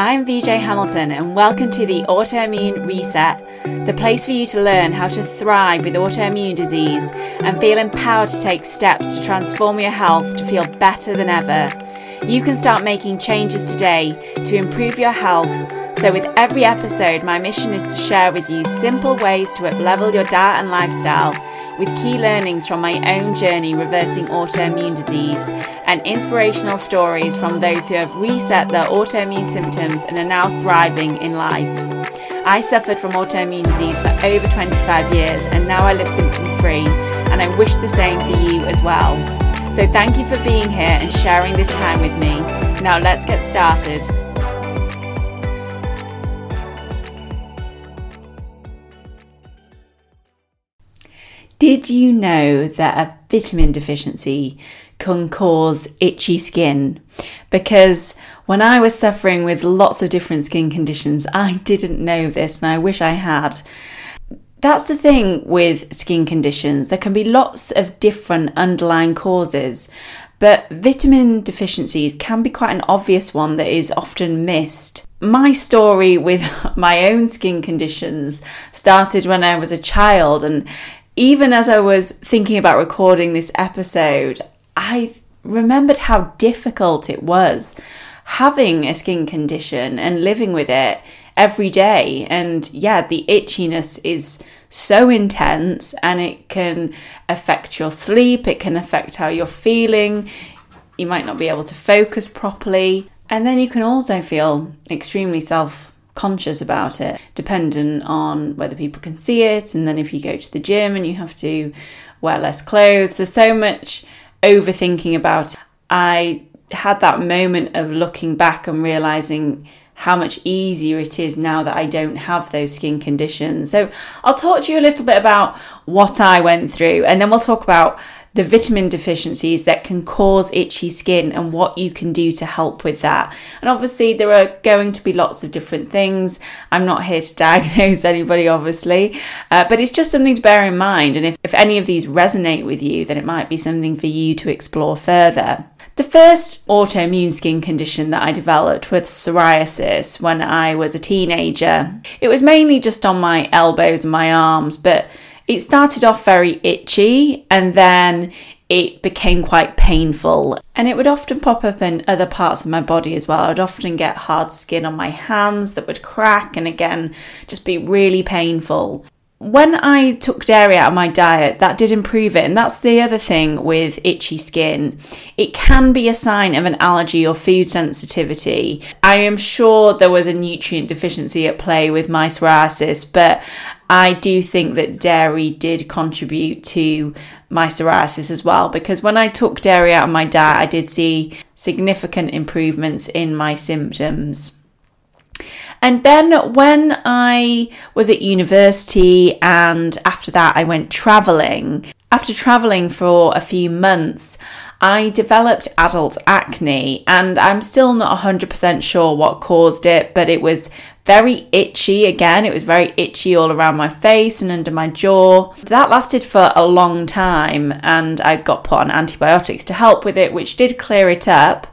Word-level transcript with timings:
I'm 0.00 0.24
VJ 0.24 0.46
Hamilton, 0.46 1.10
and 1.10 1.34
welcome 1.34 1.72
to 1.72 1.84
the 1.84 2.04
Autoimmune 2.04 2.86
Reset, 2.86 3.84
the 3.84 3.92
place 3.92 4.24
for 4.24 4.30
you 4.30 4.46
to 4.46 4.62
learn 4.62 4.92
how 4.92 5.08
to 5.08 5.24
thrive 5.24 5.82
with 5.82 5.94
autoimmune 5.94 6.54
disease 6.54 7.10
and 7.10 7.58
feel 7.58 7.78
empowered 7.78 8.28
to 8.28 8.40
take 8.40 8.64
steps 8.64 9.16
to 9.16 9.24
transform 9.24 9.80
your 9.80 9.90
health 9.90 10.36
to 10.36 10.46
feel 10.46 10.64
better 10.74 11.16
than 11.16 11.28
ever. 11.28 11.72
You 12.24 12.42
can 12.42 12.54
start 12.54 12.84
making 12.84 13.18
changes 13.18 13.72
today 13.72 14.12
to 14.44 14.54
improve 14.54 15.00
your 15.00 15.10
health. 15.10 15.50
So, 15.98 16.12
with 16.12 16.32
every 16.36 16.64
episode, 16.64 17.24
my 17.24 17.40
mission 17.40 17.74
is 17.74 17.82
to 17.82 18.00
share 18.00 18.32
with 18.32 18.48
you 18.48 18.64
simple 18.64 19.16
ways 19.16 19.52
to 19.54 19.62
uplevel 19.62 20.14
your 20.14 20.22
diet 20.22 20.60
and 20.60 20.70
lifestyle 20.70 21.32
with 21.76 21.88
key 21.96 22.16
learnings 22.18 22.68
from 22.68 22.80
my 22.80 23.02
own 23.18 23.34
journey 23.34 23.74
reversing 23.74 24.26
autoimmune 24.26 24.94
disease 24.94 25.48
and 25.86 26.00
inspirational 26.06 26.78
stories 26.78 27.36
from 27.36 27.58
those 27.58 27.88
who 27.88 27.96
have 27.96 28.14
reset 28.14 28.68
their 28.68 28.86
autoimmune 28.86 29.44
symptoms 29.44 30.04
and 30.04 30.16
are 30.18 30.24
now 30.24 30.56
thriving 30.60 31.16
in 31.16 31.32
life. 31.32 31.68
I 32.46 32.60
suffered 32.60 33.00
from 33.00 33.12
autoimmune 33.12 33.66
disease 33.66 33.98
for 33.98 34.16
over 34.24 34.46
25 34.46 35.12
years 35.12 35.46
and 35.46 35.66
now 35.66 35.82
I 35.82 35.94
live 35.94 36.08
symptom 36.08 36.46
free, 36.60 36.86
and 36.86 37.42
I 37.42 37.48
wish 37.56 37.76
the 37.78 37.88
same 37.88 38.20
for 38.20 38.40
you 38.40 38.62
as 38.66 38.84
well. 38.84 39.16
So, 39.72 39.84
thank 39.88 40.16
you 40.16 40.24
for 40.26 40.42
being 40.44 40.70
here 40.70 40.96
and 41.02 41.12
sharing 41.12 41.56
this 41.56 41.68
time 41.68 42.00
with 42.00 42.16
me. 42.16 42.40
Now, 42.82 43.00
let's 43.00 43.26
get 43.26 43.42
started. 43.42 44.27
Did 51.68 51.90
you 51.90 52.14
know 52.14 52.66
that 52.66 52.96
a 52.96 53.14
vitamin 53.30 53.72
deficiency 53.72 54.58
can 54.98 55.28
cause 55.28 55.94
itchy 56.00 56.38
skin? 56.38 56.98
Because 57.50 58.16
when 58.46 58.62
I 58.62 58.80
was 58.80 58.98
suffering 58.98 59.44
with 59.44 59.64
lots 59.64 60.00
of 60.00 60.08
different 60.08 60.44
skin 60.44 60.70
conditions, 60.70 61.26
I 61.34 61.60
didn't 61.64 62.02
know 62.02 62.30
this 62.30 62.62
and 62.62 62.72
I 62.72 62.78
wish 62.78 63.02
I 63.02 63.10
had. 63.10 63.60
That's 64.62 64.88
the 64.88 64.96
thing 64.96 65.46
with 65.46 65.94
skin 65.94 66.24
conditions. 66.24 66.88
There 66.88 66.96
can 66.96 67.12
be 67.12 67.22
lots 67.22 67.70
of 67.70 68.00
different 68.00 68.56
underlying 68.56 69.14
causes, 69.14 69.90
but 70.38 70.70
vitamin 70.70 71.42
deficiencies 71.42 72.14
can 72.18 72.42
be 72.42 72.48
quite 72.48 72.74
an 72.74 72.84
obvious 72.88 73.34
one 73.34 73.56
that 73.56 73.66
is 73.66 73.92
often 73.94 74.46
missed. 74.46 75.06
My 75.20 75.52
story 75.52 76.16
with 76.16 76.42
my 76.76 77.08
own 77.08 77.28
skin 77.28 77.60
conditions 77.60 78.40
started 78.72 79.26
when 79.26 79.44
I 79.44 79.56
was 79.56 79.70
a 79.70 79.78
child, 79.78 80.44
and 80.44 80.66
even 81.18 81.52
as 81.52 81.68
I 81.68 81.80
was 81.80 82.12
thinking 82.12 82.58
about 82.58 82.76
recording 82.76 83.32
this 83.32 83.50
episode, 83.56 84.40
I 84.76 85.16
remembered 85.42 85.98
how 85.98 86.32
difficult 86.38 87.10
it 87.10 87.24
was 87.24 87.74
having 88.24 88.86
a 88.86 88.94
skin 88.94 89.26
condition 89.26 89.98
and 89.98 90.22
living 90.22 90.52
with 90.52 90.70
it 90.70 91.00
every 91.36 91.70
day. 91.70 92.24
And 92.30 92.70
yeah, 92.72 93.04
the 93.04 93.24
itchiness 93.28 93.98
is 94.04 94.44
so 94.70 95.08
intense 95.08 95.92
and 96.04 96.20
it 96.20 96.48
can 96.48 96.94
affect 97.28 97.80
your 97.80 97.90
sleep, 97.90 98.46
it 98.46 98.60
can 98.60 98.76
affect 98.76 99.16
how 99.16 99.26
you're 99.26 99.46
feeling. 99.46 100.30
You 100.96 101.06
might 101.08 101.26
not 101.26 101.38
be 101.38 101.48
able 101.48 101.64
to 101.64 101.74
focus 101.74 102.28
properly. 102.28 103.10
And 103.28 103.44
then 103.44 103.58
you 103.58 103.68
can 103.68 103.82
also 103.82 104.22
feel 104.22 104.72
extremely 104.88 105.40
self 105.40 105.92
conscious 106.18 106.60
about 106.60 107.00
it, 107.00 107.20
dependent 107.36 108.02
on 108.02 108.56
whether 108.56 108.74
people 108.74 109.00
can 109.00 109.16
see 109.16 109.44
it. 109.44 109.72
And 109.74 109.86
then 109.86 109.98
if 109.98 110.12
you 110.12 110.20
go 110.20 110.36
to 110.36 110.52
the 110.52 110.58
gym 110.58 110.96
and 110.96 111.06
you 111.06 111.14
have 111.14 111.36
to 111.36 111.72
wear 112.20 112.38
less 112.38 112.60
clothes, 112.60 113.16
there's 113.16 113.32
so 113.32 113.54
much 113.54 114.04
overthinking 114.42 115.14
about 115.14 115.54
it. 115.54 115.60
I 115.88 116.42
had 116.72 116.98
that 117.00 117.20
moment 117.20 117.76
of 117.76 117.92
looking 117.92 118.36
back 118.36 118.66
and 118.66 118.82
realizing 118.82 119.68
how 119.94 120.16
much 120.16 120.40
easier 120.44 120.98
it 120.98 121.18
is 121.20 121.38
now 121.38 121.62
that 121.62 121.76
I 121.76 121.86
don't 121.86 122.16
have 122.16 122.50
those 122.50 122.74
skin 122.74 123.00
conditions. 123.00 123.70
So, 123.70 123.90
I'll 124.22 124.34
talk 124.34 124.62
to 124.64 124.72
you 124.72 124.78
a 124.78 124.86
little 124.88 125.04
bit 125.04 125.16
about 125.16 125.56
what 125.86 126.20
I 126.20 126.40
went 126.40 126.72
through, 126.72 127.04
and 127.04 127.20
then 127.20 127.30
we'll 127.30 127.40
talk 127.40 127.64
about 127.64 127.98
the 128.38 128.44
vitamin 128.44 128.88
deficiencies 128.88 129.64
that 129.64 129.82
can 129.82 130.04
cause 130.04 130.48
itchy 130.52 130.88
skin 130.88 131.32
and 131.32 131.52
what 131.52 131.76
you 131.76 131.90
can 131.90 132.12
do 132.12 132.30
to 132.30 132.46
help 132.46 132.84
with 132.84 133.00
that. 133.00 133.36
And 133.60 133.68
obviously, 133.68 134.14
there 134.14 134.32
are 134.32 134.56
going 134.62 134.92
to 134.92 135.02
be 135.02 135.12
lots 135.12 135.42
of 135.42 135.50
different 135.50 135.90
things. 135.90 136.38
I'm 136.70 136.86
not 136.86 137.02
here 137.02 137.20
to 137.20 137.34
diagnose 137.48 138.04
anybody, 138.04 138.46
obviously, 138.46 139.20
uh, 139.50 139.64
but 139.68 139.80
it's 139.80 139.90
just 139.90 140.12
something 140.12 140.36
to 140.36 140.40
bear 140.40 140.64
in 140.64 140.78
mind. 140.78 141.16
And 141.16 141.26
if, 141.26 141.36
if 141.42 141.52
any 141.52 141.78
of 141.78 141.86
these 141.86 142.06
resonate 142.06 142.64
with 142.64 142.80
you, 142.80 143.04
then 143.04 143.18
it 143.18 143.24
might 143.24 143.48
be 143.48 143.56
something 143.56 143.96
for 143.96 144.06
you 144.06 144.36
to 144.36 144.52
explore 144.52 144.96
further. 144.96 145.64
The 145.96 146.04
first 146.04 146.64
autoimmune 146.68 147.32
skin 147.32 147.60
condition 147.60 148.10
that 148.10 148.22
I 148.22 148.30
developed 148.30 148.92
was 148.92 149.06
psoriasis 149.06 150.20
when 150.20 150.40
I 150.40 150.76
was 150.76 150.94
a 150.94 151.00
teenager. 151.00 151.92
It 152.20 152.28
was 152.28 152.40
mainly 152.40 152.78
just 152.78 153.04
on 153.04 153.18
my 153.18 153.48
elbows 153.50 154.04
and 154.04 154.12
my 154.12 154.32
arms, 154.32 154.76
but 154.76 155.10
it 155.48 155.60
started 155.60 156.04
off 156.04 156.24
very 156.24 156.60
itchy 156.62 157.46
and 157.50 157.72
then 157.72 158.32
it 158.68 159.00
became 159.00 159.42
quite 159.42 159.78
painful 159.78 160.58
and 160.76 160.86
it 160.86 160.96
would 160.96 161.06
often 161.06 161.40
pop 161.40 161.64
up 161.64 161.80
in 161.80 162.04
other 162.06 162.26
parts 162.26 162.64
of 162.64 162.70
my 162.70 162.82
body 162.82 163.16
as 163.16 163.26
well. 163.26 163.40
I 163.40 163.48
would 163.48 163.58
often 163.58 163.96
get 163.96 164.16
hard 164.16 164.52
skin 164.52 164.84
on 164.84 164.94
my 164.94 165.08
hands 165.08 165.74
that 165.74 165.86
would 165.86 166.02
crack 166.02 166.54
and 166.56 166.68
again 166.68 167.14
just 167.46 167.64
be 167.64 167.78
really 167.78 168.22
painful. 168.22 169.06
When 169.38 169.76
I 169.76 170.14
took 170.14 170.44
dairy 170.44 170.76
out 170.76 170.88
of 170.88 170.94
my 170.94 171.06
diet, 171.06 171.60
that 171.60 171.78
did 171.78 171.92
improve 171.92 172.34
it. 172.34 172.44
And 172.44 172.56
that's 172.56 172.80
the 172.80 173.00
other 173.00 173.18
thing 173.18 173.62
with 173.62 174.00
itchy 174.02 174.36
skin. 174.36 174.98
It 175.36 175.54
can 175.54 175.92
be 175.92 176.08
a 176.08 176.14
sign 176.14 176.56
of 176.56 176.64
an 176.64 176.74
allergy 176.80 177.24
or 177.24 177.36
food 177.36 177.70
sensitivity. 177.70 178.82
I 179.00 179.14
am 179.14 179.36
sure 179.36 179.96
there 179.96 180.10
was 180.10 180.26
a 180.26 180.34
nutrient 180.34 180.88
deficiency 180.88 181.46
at 181.46 181.56
play 181.56 181.88
with 181.88 182.08
my 182.08 182.26
psoriasis, 182.26 183.10
but 183.10 183.40
I 183.90 184.12
do 184.12 184.42
think 184.42 184.74
that 184.74 185.00
dairy 185.00 185.50
did 185.50 185.88
contribute 185.88 186.62
to 186.64 187.14
my 187.48 187.68
psoriasis 187.68 188.30
as 188.30 188.44
well 188.44 188.68
because 188.68 189.02
when 189.02 189.16
I 189.16 189.28
took 189.28 189.60
dairy 189.60 189.94
out 189.94 190.04
of 190.04 190.10
my 190.10 190.26
diet, 190.26 190.60
I 190.60 190.66
did 190.66 190.88
see 190.88 191.38
significant 191.54 192.30
improvements 192.30 193.08
in 193.08 193.34
my 193.34 193.54
symptoms. 193.54 194.60
And 195.80 196.02
then 196.02 196.52
when 196.52 197.00
I 197.04 197.70
was 197.94 198.10
at 198.10 198.20
university 198.20 199.40
and 199.40 199.96
after 200.04 200.30
that 200.32 200.56
I 200.56 200.64
went 200.64 200.90
traveling, 200.90 201.86
after 202.10 202.32
traveling 202.34 202.88
for 202.88 203.32
a 203.36 203.40
few 203.40 203.70
months, 203.70 204.38
I 204.80 205.10
developed 205.10 205.68
adult 205.76 206.16
acne 206.26 207.04
and 207.06 207.38
I'm 207.38 207.60
still 207.62 207.94
not 207.94 208.18
100% 208.18 208.82
sure 208.82 209.16
what 209.16 209.40
caused 209.40 209.86
it, 209.86 210.14
but 210.14 210.28
it 210.28 210.40
was 210.40 210.70
very 211.08 211.48
itchy 211.52 212.04
again. 212.04 212.44
It 212.44 212.52
was 212.52 212.62
very 212.62 212.92
itchy 212.98 213.34
all 213.34 213.50
around 213.50 213.78
my 213.78 213.88
face 213.88 214.42
and 214.42 214.52
under 214.52 214.70
my 214.70 214.88
jaw. 214.88 215.54
That 215.54 215.88
lasted 215.88 216.22
for 216.22 216.52
a 216.54 216.66
long 216.66 217.06
time, 217.06 217.72
and 217.82 218.20
I 218.20 218.36
got 218.36 218.62
put 218.62 218.80
on 218.80 218.90
antibiotics 218.90 219.64
to 219.64 219.72
help 219.72 220.04
with 220.04 220.18
it, 220.18 220.34
which 220.34 220.56
did 220.56 220.76
clear 220.76 221.08
it 221.08 221.26
up. 221.26 221.66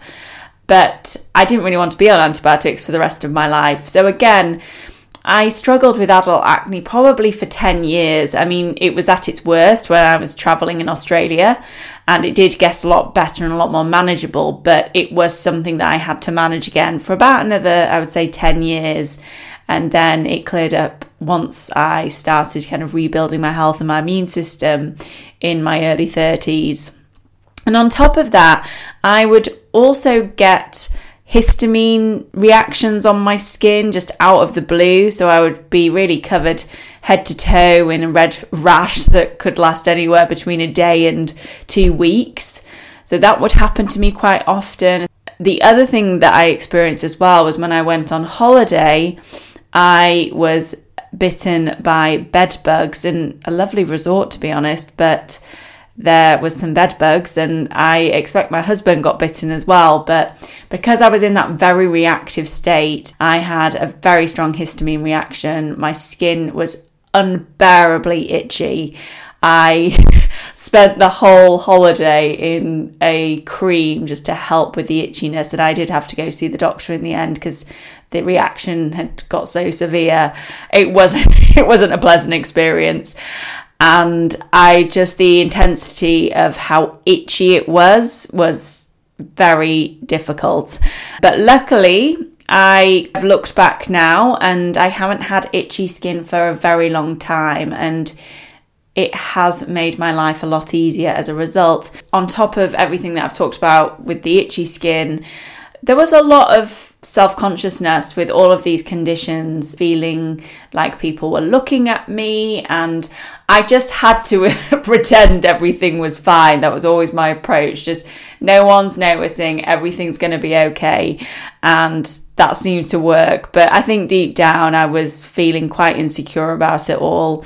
But 0.68 1.18
I 1.36 1.44
didn't 1.44 1.66
really 1.66 1.76
want 1.76 1.92
to 1.92 1.98
be 1.98 2.10
on 2.10 2.22
antibiotics 2.22 2.86
for 2.86 2.94
the 2.94 3.00
rest 3.00 3.26
of 3.26 3.34
my 3.34 3.46
life. 3.46 3.90
So, 3.90 4.08
again, 4.08 4.62
I 5.28 5.50
struggled 5.50 5.98
with 5.98 6.12
adult 6.12 6.46
acne 6.46 6.82
probably 6.82 7.32
for 7.32 7.48
10 7.48 7.84
years. 7.84 8.36
I 8.36 8.46
mean, 8.46 8.76
it 8.78 8.94
was 8.94 9.10
at 9.10 9.28
its 9.28 9.44
worst 9.44 9.90
when 9.90 10.06
I 10.06 10.18
was 10.18 10.36
traveling 10.36 10.82
in 10.82 10.88
Australia, 10.88 11.64
and 12.08 12.24
it 12.24 12.36
did 12.36 12.60
get 12.60 12.84
a 12.84 12.88
lot 12.88 13.16
better 13.16 13.44
and 13.44 13.52
a 13.52 13.58
lot 13.58 13.72
more 13.72 13.84
manageable, 13.84 14.52
but 14.52 14.92
it 14.94 15.12
was 15.12 15.38
something 15.38 15.78
that 15.78 15.92
I 15.92 15.98
had 15.98 16.22
to 16.24 16.32
manage 16.32 16.68
again 16.68 17.00
for 17.00 17.14
about 17.14 17.44
another, 17.44 17.88
I 17.90 18.00
would 18.00 18.12
say, 18.12 18.28
10 18.28 18.62
years. 18.62 19.18
And 19.68 19.92
then 19.92 20.28
it 20.28 20.46
cleared 20.46 20.76
up 20.76 21.06
once 21.20 21.72
I 21.72 22.10
started 22.10 22.68
kind 22.68 22.84
of 22.84 22.94
rebuilding 22.94 23.42
my 23.42 23.52
health 23.52 23.82
and 23.82 23.88
my 23.88 24.00
immune 24.00 24.28
system 24.28 24.96
in 25.42 25.64
my 25.64 25.88
early 25.88 26.08
30s. 26.08 26.96
And 27.66 27.76
on 27.76 27.90
top 27.90 28.16
of 28.16 28.30
that, 28.30 28.70
I 29.04 29.26
would 29.26 29.50
also 29.72 30.28
get 30.28 30.96
histamine 31.30 32.26
reactions 32.34 33.06
on 33.06 33.20
my 33.20 33.38
skin 33.38 33.92
just 33.92 34.12
out 34.20 34.42
of 34.42 34.54
the 34.54 34.62
blue. 34.62 35.12
So 35.12 35.28
I 35.28 35.42
would 35.42 35.70
be 35.70 35.90
really 35.90 36.20
covered 36.20 36.64
head 37.02 37.26
to 37.26 37.38
toe 37.38 37.90
in 37.90 38.04
a 38.04 38.10
red 38.10 38.48
rash 38.52 39.06
that 39.06 39.40
could 39.40 39.58
last 39.58 39.88
anywhere 39.88 40.26
between 40.26 40.62
a 40.62 40.72
day 40.72 41.08
and 41.08 41.34
two 41.68 41.94
weeks. 41.94 42.66
So 43.04 43.18
that 43.18 43.40
would 43.40 43.54
happen 43.54 43.88
to 43.88 44.00
me 44.00 44.12
quite 44.12 44.48
often. 44.48 45.08
The 45.40 45.62
other 45.62 45.86
thing 45.86 46.20
that 46.20 46.34
I 46.34 46.46
experienced 46.46 47.04
as 47.04 47.20
well 47.20 47.46
was 47.46 47.58
when 47.58 47.72
I 47.72 47.82
went 47.82 48.12
on 48.12 48.24
holiday, 48.24 49.18
I 49.74 50.30
was 50.34 50.76
bitten 51.16 51.76
by 51.82 52.18
bed 52.18 52.58
bugs 52.64 53.06
in 53.06 53.40
a 53.46 53.52
lovely 53.52 53.84
resort, 53.84 54.32
to 54.32 54.40
be 54.40 54.52
honest, 54.52 54.96
but 54.98 55.40
there 55.98 56.38
was 56.40 56.56
some 56.56 56.74
bed 56.74 56.98
bugs 57.00 57.38
and 57.38 57.70
I 57.72 58.00
expect 58.00 58.52
my 58.52 58.62
husband 58.62 59.04
got 59.04 59.20
bitten 59.20 59.52
as 59.52 59.66
well. 59.66 60.00
But 60.00 60.38
because 60.70 61.02
I 61.02 61.10
was 61.10 61.24
in 61.24 61.36
that 61.36 61.52
very 61.52 61.88
reactive 61.88 62.50
state, 62.50 63.16
I 63.20 63.38
had 63.38 63.76
a 63.76 63.88
very 63.88 64.28
strong 64.28 64.54
histamine 64.54 65.04
reaction. 65.04 65.80
My 65.80 65.94
skin 65.94 66.54
was 66.54 66.86
unbearably 67.14 68.32
itchy. 68.32 68.98
I 69.42 69.96
spent 70.56 71.00
the 71.00 71.08
whole 71.08 71.60
holiday 71.60 72.34
in 72.34 72.98
a 73.00 73.42
cream 73.42 74.06
just 74.06 74.26
to 74.26 74.34
help 74.34 74.76
with 74.76 74.88
the 74.88 75.08
itchiness. 75.08 75.54
And 75.54 75.62
I 75.62 75.74
did 75.74 75.90
have 75.90 76.08
to 76.10 76.16
go 76.16 76.30
see 76.30 76.48
the 76.48 76.58
doctor 76.58 76.94
in 76.94 77.04
the 77.04 77.14
end 77.14 77.36
because 77.36 77.66
the 78.10 78.22
reaction 78.22 78.94
had 78.94 79.24
got 79.30 79.48
so 79.48 79.70
severe. 79.72 80.34
It 80.74 80.92
wasn't 80.92 81.28
it 81.58 81.68
wasn't 81.68 81.94
a 81.94 81.98
pleasant 81.98 82.34
experience. 82.34 83.16
And 83.80 84.36
I 84.54 84.84
just 84.84 85.18
the 85.18 85.42
intensity 85.42 86.34
of 86.34 86.58
how 86.58 87.00
itchy 87.06 87.56
it 87.56 87.68
was 87.68 88.30
was 88.34 88.92
very 89.20 90.00
difficult. 90.06 90.80
But 91.22 91.40
luckily, 91.40 92.18
I 92.48 93.10
have 93.16 93.24
looked 93.24 93.56
back 93.56 93.90
now 93.90 94.36
and 94.38 94.78
I 94.78 94.88
haven't 94.88 95.22
had 95.22 95.50
itchy 95.52 95.88
skin 95.88 96.24
for 96.24 96.50
a 96.50 96.54
very 96.54 96.90
long 96.90 97.18
time 97.18 97.74
and 97.74 98.18
it 98.94 99.14
has 99.14 99.68
made 99.68 100.00
my 100.00 100.14
life 100.14 100.42
a 100.42 100.46
lot 100.46 100.74
easier 100.74 101.10
as 101.10 101.28
a 101.28 101.36
result. 101.36 101.92
On 102.14 102.28
top 102.28 102.56
of 102.56 102.74
everything 102.76 103.16
that 103.16 103.26
I've 103.26 103.38
talked 103.38 103.58
about 103.58 104.04
with 104.04 104.24
the 104.24 104.40
itchy 104.40 104.64
skin, 104.66 105.26
there 105.86 105.96
was 105.96 106.12
a 106.12 106.22
lot 106.22 106.58
of 106.58 106.94
self 107.04 107.36
consciousness 107.36 108.16
with 108.16 108.32
all 108.32 108.52
of 108.52 108.64
these 108.64 108.82
conditions, 108.82 109.76
feeling 109.76 110.44
like 110.74 110.98
people 110.98 111.30
were 111.30 111.42
looking 111.42 111.88
at 111.88 112.10
me, 112.10 112.64
and 112.64 113.08
I 113.48 113.62
just 113.62 113.92
had 113.92 114.20
to 114.22 114.50
pretend 114.84 115.46
everything 115.46 116.00
was 116.00 116.18
fine. 116.18 116.62
That 116.62 116.74
was 116.74 116.86
always 116.86 117.14
my 117.14 117.30
approach. 117.30 117.86
Just 117.86 118.08
no 118.42 118.66
one's 118.66 118.98
noticing, 118.98 119.64
everything's 119.64 120.18
going 120.18 120.32
to 120.32 120.40
be 120.40 120.56
okay. 120.56 121.20
And 121.62 122.06
that 122.36 122.58
seemed 122.58 122.86
to 122.86 123.00
work. 123.00 123.52
But 123.52 123.72
I 123.72 123.82
think 123.82 124.10
deep 124.10 124.34
down, 124.34 124.74
I 124.74 124.88
was 124.88 125.24
feeling 125.24 125.70
quite 125.70 125.98
insecure 125.98 126.52
about 126.52 126.90
it 126.90 126.98
all. 126.98 127.46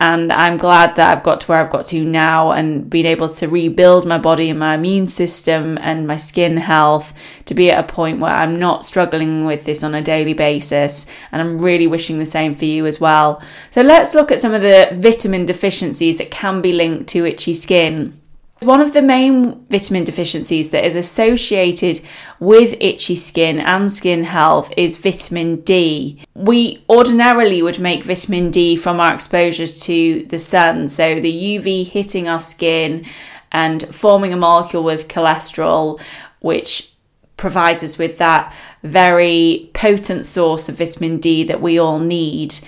And 0.00 0.32
I'm 0.32 0.58
glad 0.58 0.94
that 0.94 1.10
I've 1.10 1.24
got 1.24 1.40
to 1.40 1.46
where 1.48 1.60
I've 1.60 1.70
got 1.70 1.86
to 1.86 2.04
now 2.04 2.52
and 2.52 2.88
being 2.88 3.04
able 3.04 3.28
to 3.28 3.48
rebuild 3.48 4.06
my 4.06 4.16
body 4.16 4.48
and 4.48 4.58
my 4.58 4.76
immune 4.76 5.08
system 5.08 5.76
and 5.80 6.06
my 6.06 6.14
skin 6.14 6.56
health 6.56 7.12
to 7.46 7.54
be 7.54 7.68
at 7.72 7.84
a 7.84 7.92
point 7.92 8.20
where 8.20 8.32
I'm 8.32 8.60
not 8.60 8.84
struggling 8.84 9.44
with 9.44 9.64
this 9.64 9.82
on 9.82 9.96
a 9.96 10.02
daily 10.02 10.34
basis. 10.34 11.06
And 11.32 11.42
I'm 11.42 11.58
really 11.58 11.88
wishing 11.88 12.18
the 12.18 12.26
same 12.26 12.54
for 12.54 12.64
you 12.64 12.86
as 12.86 13.00
well. 13.00 13.42
So 13.70 13.82
let's 13.82 14.14
look 14.14 14.30
at 14.30 14.38
some 14.38 14.54
of 14.54 14.62
the 14.62 14.90
vitamin 14.94 15.46
deficiencies 15.46 16.18
that 16.18 16.30
can 16.30 16.62
be 16.62 16.72
linked 16.72 17.08
to 17.08 17.26
itchy 17.26 17.54
skin. 17.54 18.20
One 18.62 18.80
of 18.80 18.92
the 18.92 19.02
main 19.02 19.64
vitamin 19.66 20.02
deficiencies 20.02 20.70
that 20.70 20.84
is 20.84 20.96
associated 20.96 22.00
with 22.40 22.74
itchy 22.80 23.14
skin 23.14 23.60
and 23.60 23.92
skin 23.92 24.24
health 24.24 24.72
is 24.76 24.98
vitamin 24.98 25.60
D. 25.60 26.20
We 26.34 26.84
ordinarily 26.90 27.62
would 27.62 27.78
make 27.78 28.02
vitamin 28.02 28.50
D 28.50 28.76
from 28.76 28.98
our 28.98 29.14
exposure 29.14 29.66
to 29.66 30.24
the 30.24 30.40
sun, 30.40 30.88
so 30.88 31.20
the 31.20 31.58
UV 31.58 31.86
hitting 31.86 32.28
our 32.28 32.40
skin 32.40 33.06
and 33.52 33.94
forming 33.94 34.32
a 34.32 34.36
molecule 34.36 34.82
with 34.82 35.06
cholesterol, 35.06 36.00
which 36.40 36.92
provides 37.36 37.84
us 37.84 37.96
with 37.96 38.18
that 38.18 38.52
very 38.82 39.70
potent 39.74 40.24
source 40.26 40.68
of 40.68 40.78
vitamin 40.78 41.18
D 41.18 41.44
that 41.44 41.60
we 41.60 41.78
all 41.78 41.98
need. 41.98 42.58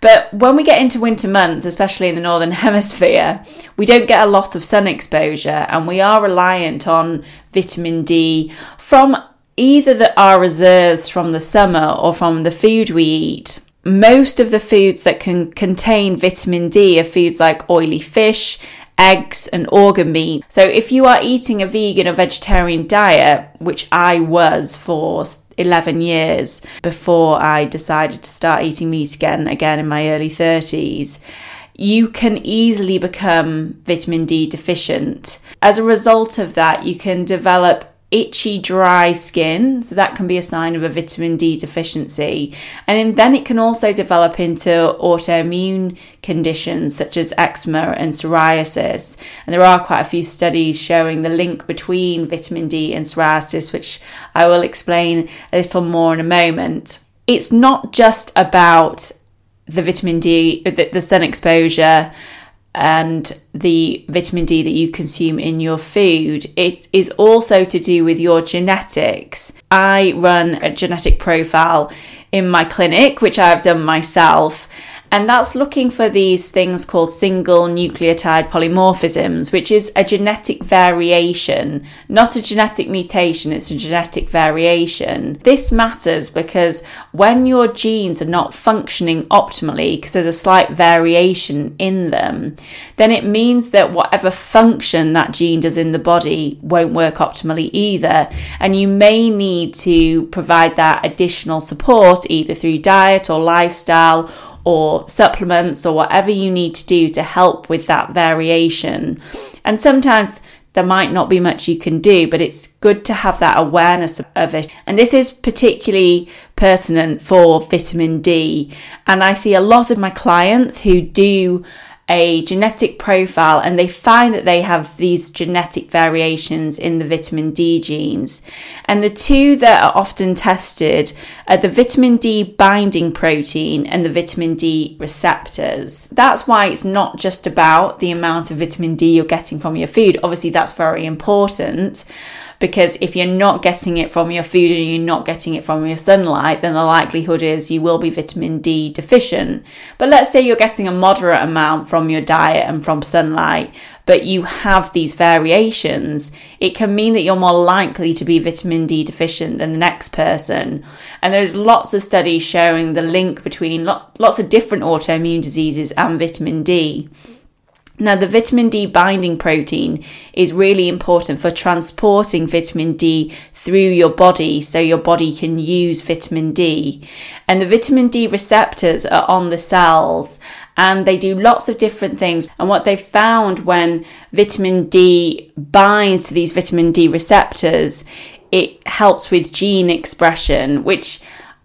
But 0.00 0.32
when 0.32 0.56
we 0.56 0.64
get 0.64 0.80
into 0.80 1.00
winter 1.00 1.28
months, 1.28 1.66
especially 1.66 2.08
in 2.08 2.14
the 2.14 2.20
northern 2.20 2.52
hemisphere, 2.66 3.44
we 3.76 3.86
don't 3.86 4.08
get 4.08 4.26
a 4.26 4.30
lot 4.30 4.54
of 4.54 4.64
sun 4.64 4.86
exposure 4.86 5.66
and 5.68 5.86
we 5.86 6.00
are 6.00 6.22
reliant 6.22 6.88
on 6.88 7.24
vitamin 7.52 8.04
D 8.04 8.52
from 8.78 9.16
either 9.56 9.94
the, 9.94 10.20
our 10.20 10.40
reserves 10.40 11.08
from 11.08 11.32
the 11.32 11.40
summer 11.40 11.92
or 11.92 12.14
from 12.14 12.42
the 12.42 12.50
food 12.50 12.90
we 12.90 13.04
eat. 13.04 13.60
Most 13.84 14.40
of 14.40 14.50
the 14.50 14.58
foods 14.58 15.04
that 15.04 15.20
can 15.20 15.52
contain 15.52 16.16
vitamin 16.16 16.68
D 16.68 17.00
are 17.00 17.04
foods 17.04 17.40
like 17.40 17.68
oily 17.70 17.98
fish, 17.98 18.58
eggs, 18.98 19.48
and 19.48 19.66
organ 19.72 20.12
meat. 20.12 20.44
So, 20.48 20.62
if 20.62 20.92
you 20.92 21.06
are 21.06 21.20
eating 21.22 21.62
a 21.62 21.66
vegan 21.66 22.06
or 22.06 22.12
vegetarian 22.12 22.86
diet, 22.86 23.48
which 23.58 23.88
I 23.90 24.20
was 24.20 24.76
for 24.76 25.24
11 25.60 26.00
years 26.00 26.62
before 26.82 27.40
I 27.40 27.64
decided 27.64 28.22
to 28.22 28.30
start 28.30 28.64
eating 28.64 28.90
meat 28.90 29.14
again, 29.14 29.46
again 29.46 29.78
in 29.78 29.88
my 29.88 30.08
early 30.10 30.30
30s, 30.30 31.20
you 31.74 32.08
can 32.08 32.38
easily 32.44 32.98
become 32.98 33.80
vitamin 33.84 34.26
D 34.26 34.46
deficient. 34.46 35.40
As 35.62 35.78
a 35.78 35.82
result 35.82 36.38
of 36.38 36.54
that, 36.54 36.84
you 36.84 36.96
can 36.96 37.24
develop 37.24 37.84
itchy, 38.10 38.58
dry 38.58 39.12
skin. 39.12 39.82
So 39.82 39.94
that 39.94 40.16
can 40.16 40.26
be 40.26 40.36
a 40.36 40.42
sign 40.42 40.74
of 40.74 40.82
a 40.82 40.88
vitamin 40.88 41.36
D 41.36 41.56
deficiency. 41.56 42.54
And 42.86 43.16
then 43.16 43.34
it 43.34 43.44
can 43.44 43.58
also 43.58 43.92
develop 43.92 44.40
into 44.40 44.96
autoimmune 45.00 45.96
conditions 46.22 46.96
such 46.96 47.16
as 47.16 47.32
eczema 47.38 47.94
and 47.96 48.12
psoriasis. 48.12 49.16
And 49.46 49.54
there 49.54 49.64
are 49.64 49.84
quite 49.84 50.00
a 50.00 50.04
few 50.04 50.22
studies 50.22 50.80
showing 50.80 51.22
the 51.22 51.28
link 51.28 51.66
between 51.66 52.26
vitamin 52.26 52.68
D 52.68 52.94
and 52.94 53.04
psoriasis, 53.04 53.72
which 53.72 54.00
I 54.34 54.46
will 54.46 54.62
explain 54.62 55.28
a 55.52 55.58
little 55.58 55.82
more 55.82 56.14
in 56.14 56.20
a 56.20 56.24
moment. 56.24 57.04
It's 57.26 57.52
not 57.52 57.92
just 57.92 58.32
about 58.34 59.12
the 59.66 59.82
vitamin 59.82 60.18
D, 60.18 60.62
the, 60.62 61.00
sun 61.00 61.22
exposure 61.22 62.12
and 62.74 63.40
the 63.52 64.04
vitamin 64.08 64.44
D 64.44 64.62
that 64.62 64.70
you 64.70 64.90
consume 64.90 65.38
in 65.38 65.60
your 65.60 65.78
food. 65.78 66.46
It 66.56 66.88
is 66.92 67.10
also 67.12 67.64
to 67.64 67.78
do 67.78 68.04
with 68.04 68.20
your 68.20 68.40
genetics. 68.42 69.52
I 69.70 70.12
run 70.16 70.54
a 70.62 70.70
genetic 70.70 71.18
profile 71.18 71.92
in 72.32 72.48
my 72.48 72.64
clinic, 72.64 73.20
which 73.20 73.38
I've 73.38 73.62
done 73.62 73.82
myself, 73.82 74.68
and 75.12 75.28
that's 75.28 75.56
looking 75.56 75.90
for 75.90 76.08
these 76.08 76.50
things 76.50 76.84
called 76.84 77.10
single 77.10 77.66
nucleotide 77.66 78.48
polymorphisms, 78.48 79.52
which 79.52 79.72
is 79.72 79.90
a 79.96 80.04
genetic 80.04 80.62
variation, 80.62 81.84
not 82.08 82.36
a 82.36 82.42
genetic 82.42 82.88
mutation, 82.88 83.52
it's 83.52 83.72
a 83.72 83.76
genetic 83.76 84.28
variation. 84.28 85.40
This 85.42 85.72
matters 85.72 86.30
because 86.30 86.84
when 87.10 87.44
your 87.44 87.66
genes 87.66 88.22
are 88.22 88.26
not 88.26 88.54
functioning 88.54 89.24
optimally, 89.24 89.96
because 89.96 90.12
there's 90.12 90.26
a 90.26 90.32
slight 90.32 90.70
variation 90.70 91.74
in 91.80 92.10
them, 92.10 92.54
then 92.96 93.10
it 93.10 93.24
means 93.24 93.70
that 93.70 93.90
whatever 93.90 94.30
function 94.30 95.12
that 95.14 95.32
gene 95.32 95.60
does 95.60 95.76
in 95.76 95.90
the 95.90 95.98
body 95.98 96.58
won't 96.62 96.92
work 96.92 97.16
optimally 97.16 97.68
either. 97.72 98.28
And 98.60 98.76
you 98.76 98.86
may 98.86 99.28
need 99.28 99.74
to 99.74 100.26
provide 100.26 100.76
that 100.76 101.04
additional 101.04 101.60
support 101.60 102.26
either 102.30 102.54
through 102.54 102.78
diet 102.78 103.28
or 103.28 103.40
lifestyle 103.40 104.32
or 104.64 105.08
supplements 105.08 105.86
or 105.86 105.94
whatever 105.94 106.30
you 106.30 106.50
need 106.50 106.74
to 106.74 106.86
do 106.86 107.08
to 107.10 107.22
help 107.22 107.68
with 107.68 107.86
that 107.86 108.12
variation. 108.12 109.20
And 109.64 109.80
sometimes 109.80 110.40
there 110.72 110.84
might 110.84 111.12
not 111.12 111.28
be 111.28 111.40
much 111.40 111.66
you 111.66 111.76
can 111.76 112.00
do, 112.00 112.28
but 112.30 112.40
it's 112.40 112.68
good 112.68 113.04
to 113.06 113.12
have 113.12 113.40
that 113.40 113.58
awareness 113.58 114.20
of 114.36 114.54
it. 114.54 114.68
And 114.86 114.98
this 114.98 115.12
is 115.12 115.32
particularly 115.32 116.28
pertinent 116.54 117.22
for 117.22 117.60
vitamin 117.60 118.20
D. 118.22 118.72
And 119.06 119.24
I 119.24 119.34
see 119.34 119.54
a 119.54 119.60
lot 119.60 119.90
of 119.90 119.98
my 119.98 120.10
clients 120.10 120.82
who 120.82 121.00
do 121.00 121.64
a 122.10 122.42
genetic 122.42 122.98
profile 122.98 123.60
and 123.60 123.78
they 123.78 123.86
find 123.86 124.34
that 124.34 124.44
they 124.44 124.62
have 124.62 124.96
these 124.96 125.30
genetic 125.30 125.88
variations 125.88 126.76
in 126.78 126.98
the 126.98 127.06
vitamin 127.06 127.52
D 127.52 127.80
genes. 127.80 128.42
And 128.84 129.02
the 129.02 129.08
two 129.08 129.54
that 129.56 129.82
are 129.82 129.96
often 129.96 130.34
tested 130.34 131.12
are 131.46 131.56
the 131.56 131.68
vitamin 131.68 132.16
D 132.16 132.42
binding 132.42 133.12
protein 133.12 133.86
and 133.86 134.04
the 134.04 134.12
vitamin 134.12 134.56
D 134.56 134.96
receptors. 134.98 136.08
That's 136.08 136.48
why 136.48 136.66
it's 136.66 136.84
not 136.84 137.16
just 137.16 137.46
about 137.46 138.00
the 138.00 138.10
amount 138.10 138.50
of 138.50 138.58
vitamin 138.58 138.96
D 138.96 139.14
you're 139.14 139.24
getting 139.24 139.60
from 139.60 139.76
your 139.76 139.88
food. 139.88 140.18
Obviously, 140.24 140.50
that's 140.50 140.72
very 140.72 141.06
important 141.06 142.04
because 142.60 142.96
if 143.00 143.16
you're 143.16 143.26
not 143.26 143.62
getting 143.62 143.96
it 143.96 144.10
from 144.10 144.30
your 144.30 144.42
food 144.42 144.70
and 144.70 144.84
you're 144.84 144.98
not 144.98 145.24
getting 145.24 145.54
it 145.54 145.64
from 145.64 145.86
your 145.86 145.96
sunlight, 145.96 146.60
then 146.60 146.74
the 146.74 146.84
likelihood 146.84 147.42
is 147.42 147.70
you 147.70 147.80
will 147.80 147.98
be 147.98 148.10
vitamin 148.10 148.60
D 148.60 148.92
deficient. 148.92 149.64
But 149.96 150.10
let's 150.10 150.30
say 150.30 150.42
you're 150.42 150.56
getting 150.56 150.86
a 150.86 150.92
moderate 150.92 151.42
amount 151.42 151.88
from 151.88 152.10
your 152.10 152.20
diet 152.20 152.66
and 152.66 152.84
from 152.84 153.00
sunlight, 153.00 153.74
but 154.04 154.24
you 154.24 154.42
have 154.42 154.92
these 154.92 155.14
variations, 155.14 156.32
it 156.60 156.74
can 156.74 156.94
mean 156.94 157.14
that 157.14 157.22
you're 157.22 157.34
more 157.34 157.64
likely 157.64 158.12
to 158.12 158.26
be 158.26 158.38
vitamin 158.38 158.86
D 158.86 159.04
deficient 159.04 159.58
than 159.58 159.72
the 159.72 159.78
next 159.78 160.10
person. 160.10 160.84
And 161.22 161.32
there's 161.32 161.56
lots 161.56 161.94
of 161.94 162.02
studies 162.02 162.42
showing 162.42 162.92
the 162.92 163.02
link 163.02 163.42
between 163.42 163.86
lots 163.86 164.38
of 164.38 164.50
different 164.50 164.84
autoimmune 164.84 165.40
diseases 165.40 165.92
and 165.92 166.18
vitamin 166.18 166.62
D. 166.62 167.08
Now, 168.00 168.16
the 168.16 168.26
vitamin 168.26 168.70
D 168.70 168.86
binding 168.86 169.36
protein 169.36 170.02
is 170.32 170.54
really 170.54 170.88
important 170.88 171.38
for 171.38 171.50
transporting 171.50 172.46
vitamin 172.46 172.94
D 172.94 173.34
through 173.52 173.90
your 173.90 174.08
body 174.08 174.62
so 174.62 174.80
your 174.80 174.98
body 174.98 175.34
can 175.36 175.58
use 175.58 176.00
vitamin 176.00 176.52
D. 176.52 177.06
And 177.46 177.60
the 177.60 177.66
vitamin 177.66 178.08
D 178.08 178.26
receptors 178.26 179.04
are 179.04 179.28
on 179.28 179.50
the 179.50 179.58
cells 179.58 180.40
and 180.78 181.06
they 181.06 181.18
do 181.18 181.38
lots 181.38 181.68
of 181.68 181.76
different 181.76 182.18
things. 182.18 182.48
And 182.58 182.70
what 182.70 182.86
they 182.86 182.96
found 182.96 183.60
when 183.60 184.06
vitamin 184.32 184.88
D 184.88 185.52
binds 185.58 186.28
to 186.28 186.34
these 186.34 186.52
vitamin 186.52 186.92
D 186.92 187.06
receptors, 187.06 188.06
it 188.50 188.86
helps 188.88 189.30
with 189.30 189.52
gene 189.52 189.90
expression, 189.90 190.84
which 190.84 191.20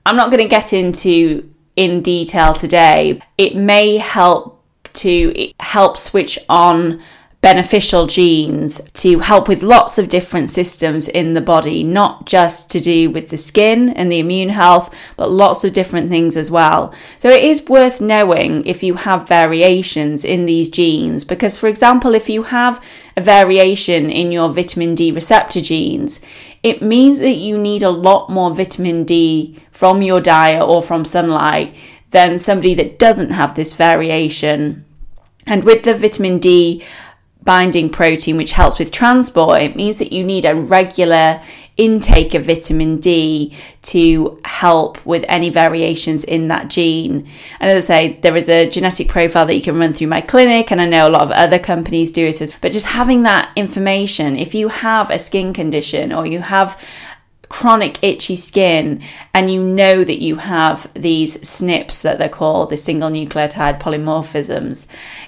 I'm 0.06 0.18
not 0.18 0.32
going 0.32 0.44
to 0.44 0.50
get 0.50 0.74
into 0.74 1.50
in 1.78 2.02
detail 2.02 2.54
today. 2.54 3.22
It 3.38 3.56
may 3.56 3.98
help 3.98 4.55
to 4.96 5.52
help 5.60 5.98
switch 5.98 6.40
on 6.50 7.02
beneficial 7.46 8.08
genes 8.08 8.82
to 8.94 9.20
help 9.20 9.48
with 9.48 9.62
lots 9.62 10.00
of 10.00 10.10
different 10.10 10.50
systems 10.50 11.08
in 11.08 11.34
the 11.34 11.42
body, 11.42 11.84
not 11.84 12.26
just 12.26 12.72
to 12.72 12.80
do 12.80 13.08
with 13.12 13.30
the 13.30 13.38
skin 13.38 13.90
and 13.90 14.12
the 14.12 14.18
immune 14.18 14.50
health, 14.50 14.92
but 15.16 15.30
lots 15.30 15.64
of 15.64 15.72
different 15.72 16.10
things 16.10 16.36
as 16.36 16.50
well. 16.50 16.92
So 17.20 17.30
it 17.30 17.44
is 17.44 17.70
worth 17.70 18.02
knowing 18.02 18.66
if 18.66 18.82
you 18.82 18.96
have 18.96 19.28
variations 19.28 20.26
in 20.26 20.48
these 20.48 20.72
genes, 20.72 21.24
because 21.24 21.56
for 21.56 21.68
example, 21.68 22.16
if 22.16 22.30
you 22.30 22.44
have 22.44 22.84
a 23.16 23.22
variation 23.22 24.10
in 24.10 24.32
your 24.32 24.50
vitamin 24.50 24.96
D 24.96 25.12
receptor 25.12 25.62
genes, 25.62 26.20
it 26.64 26.82
means 26.82 27.20
that 27.20 27.36
you 27.36 27.60
need 27.60 27.84
a 27.84 27.92
lot 27.92 28.28
more 28.28 28.56
vitamin 28.56 29.04
D 29.04 29.62
from 29.70 30.02
your 30.02 30.20
diet 30.20 30.64
or 30.64 30.82
from 30.82 31.06
sunlight 31.06 31.76
than 32.10 32.40
somebody 32.40 32.74
that 32.74 32.98
doesn't 32.98 33.32
have 33.32 33.54
this 33.54 33.74
variation. 33.74 34.85
And 35.46 35.64
with 35.64 35.84
the 35.84 35.94
vitamin 35.94 36.40
D 36.40 36.84
binding 37.44 37.92
protein, 37.92 38.38
which 38.38 38.54
helps 38.54 38.80
with 38.80 38.92
transport, 38.92 39.62
it 39.62 39.76
means 39.76 40.00
that 40.00 40.12
you 40.12 40.24
need 40.24 40.46
a 40.46 40.56
regular 40.56 41.42
intake 41.78 42.34
of 42.34 42.46
vitamin 42.46 42.98
D 42.98 43.56
to 43.84 44.40
help 44.46 45.06
with 45.06 45.24
any 45.28 45.50
variations 45.50 46.24
in 46.24 46.48
that 46.48 46.70
gene. 46.70 47.28
And 47.60 47.70
as 47.70 47.86
I 47.86 47.88
say, 47.88 48.20
there 48.22 48.36
is 48.36 48.50
a 48.50 48.68
genetic 48.68 49.10
profile 49.10 49.46
that 49.46 49.56
you 49.56 49.62
can 49.62 49.78
run 49.78 49.94
through 49.94 50.08
my 50.08 50.22
clinic, 50.22 50.72
and 50.72 50.82
I 50.82 50.88
know 50.88 51.08
a 51.08 51.12
lot 51.12 51.22
of 51.22 51.32
other 51.32 51.60
companies 51.60 52.12
do 52.12 52.26
it 52.26 52.42
as 52.42 52.54
but 52.62 52.72
just 52.72 52.88
having 52.88 53.24
that 53.24 53.52
information, 53.56 54.36
if 54.36 54.56
you 54.56 54.70
have 54.70 55.12
a 55.12 55.20
skin 55.20 55.54
condition 55.54 56.12
or 56.12 56.26
you 56.26 56.40
have 56.40 56.82
chronic 57.50 57.98
itchy 58.04 58.36
skin 58.36 59.02
and 59.34 59.52
you 59.52 59.64
know 59.64 60.04
that 60.04 60.22
you 60.22 60.38
have 60.38 60.92
these 60.94 61.38
SNPs 61.38 62.02
that 62.04 62.18
they're 62.18 62.30
called, 62.30 62.70
the 62.70 62.78
single 62.78 63.10
nucleotide 63.10 63.80
polymorphisms 63.80 64.88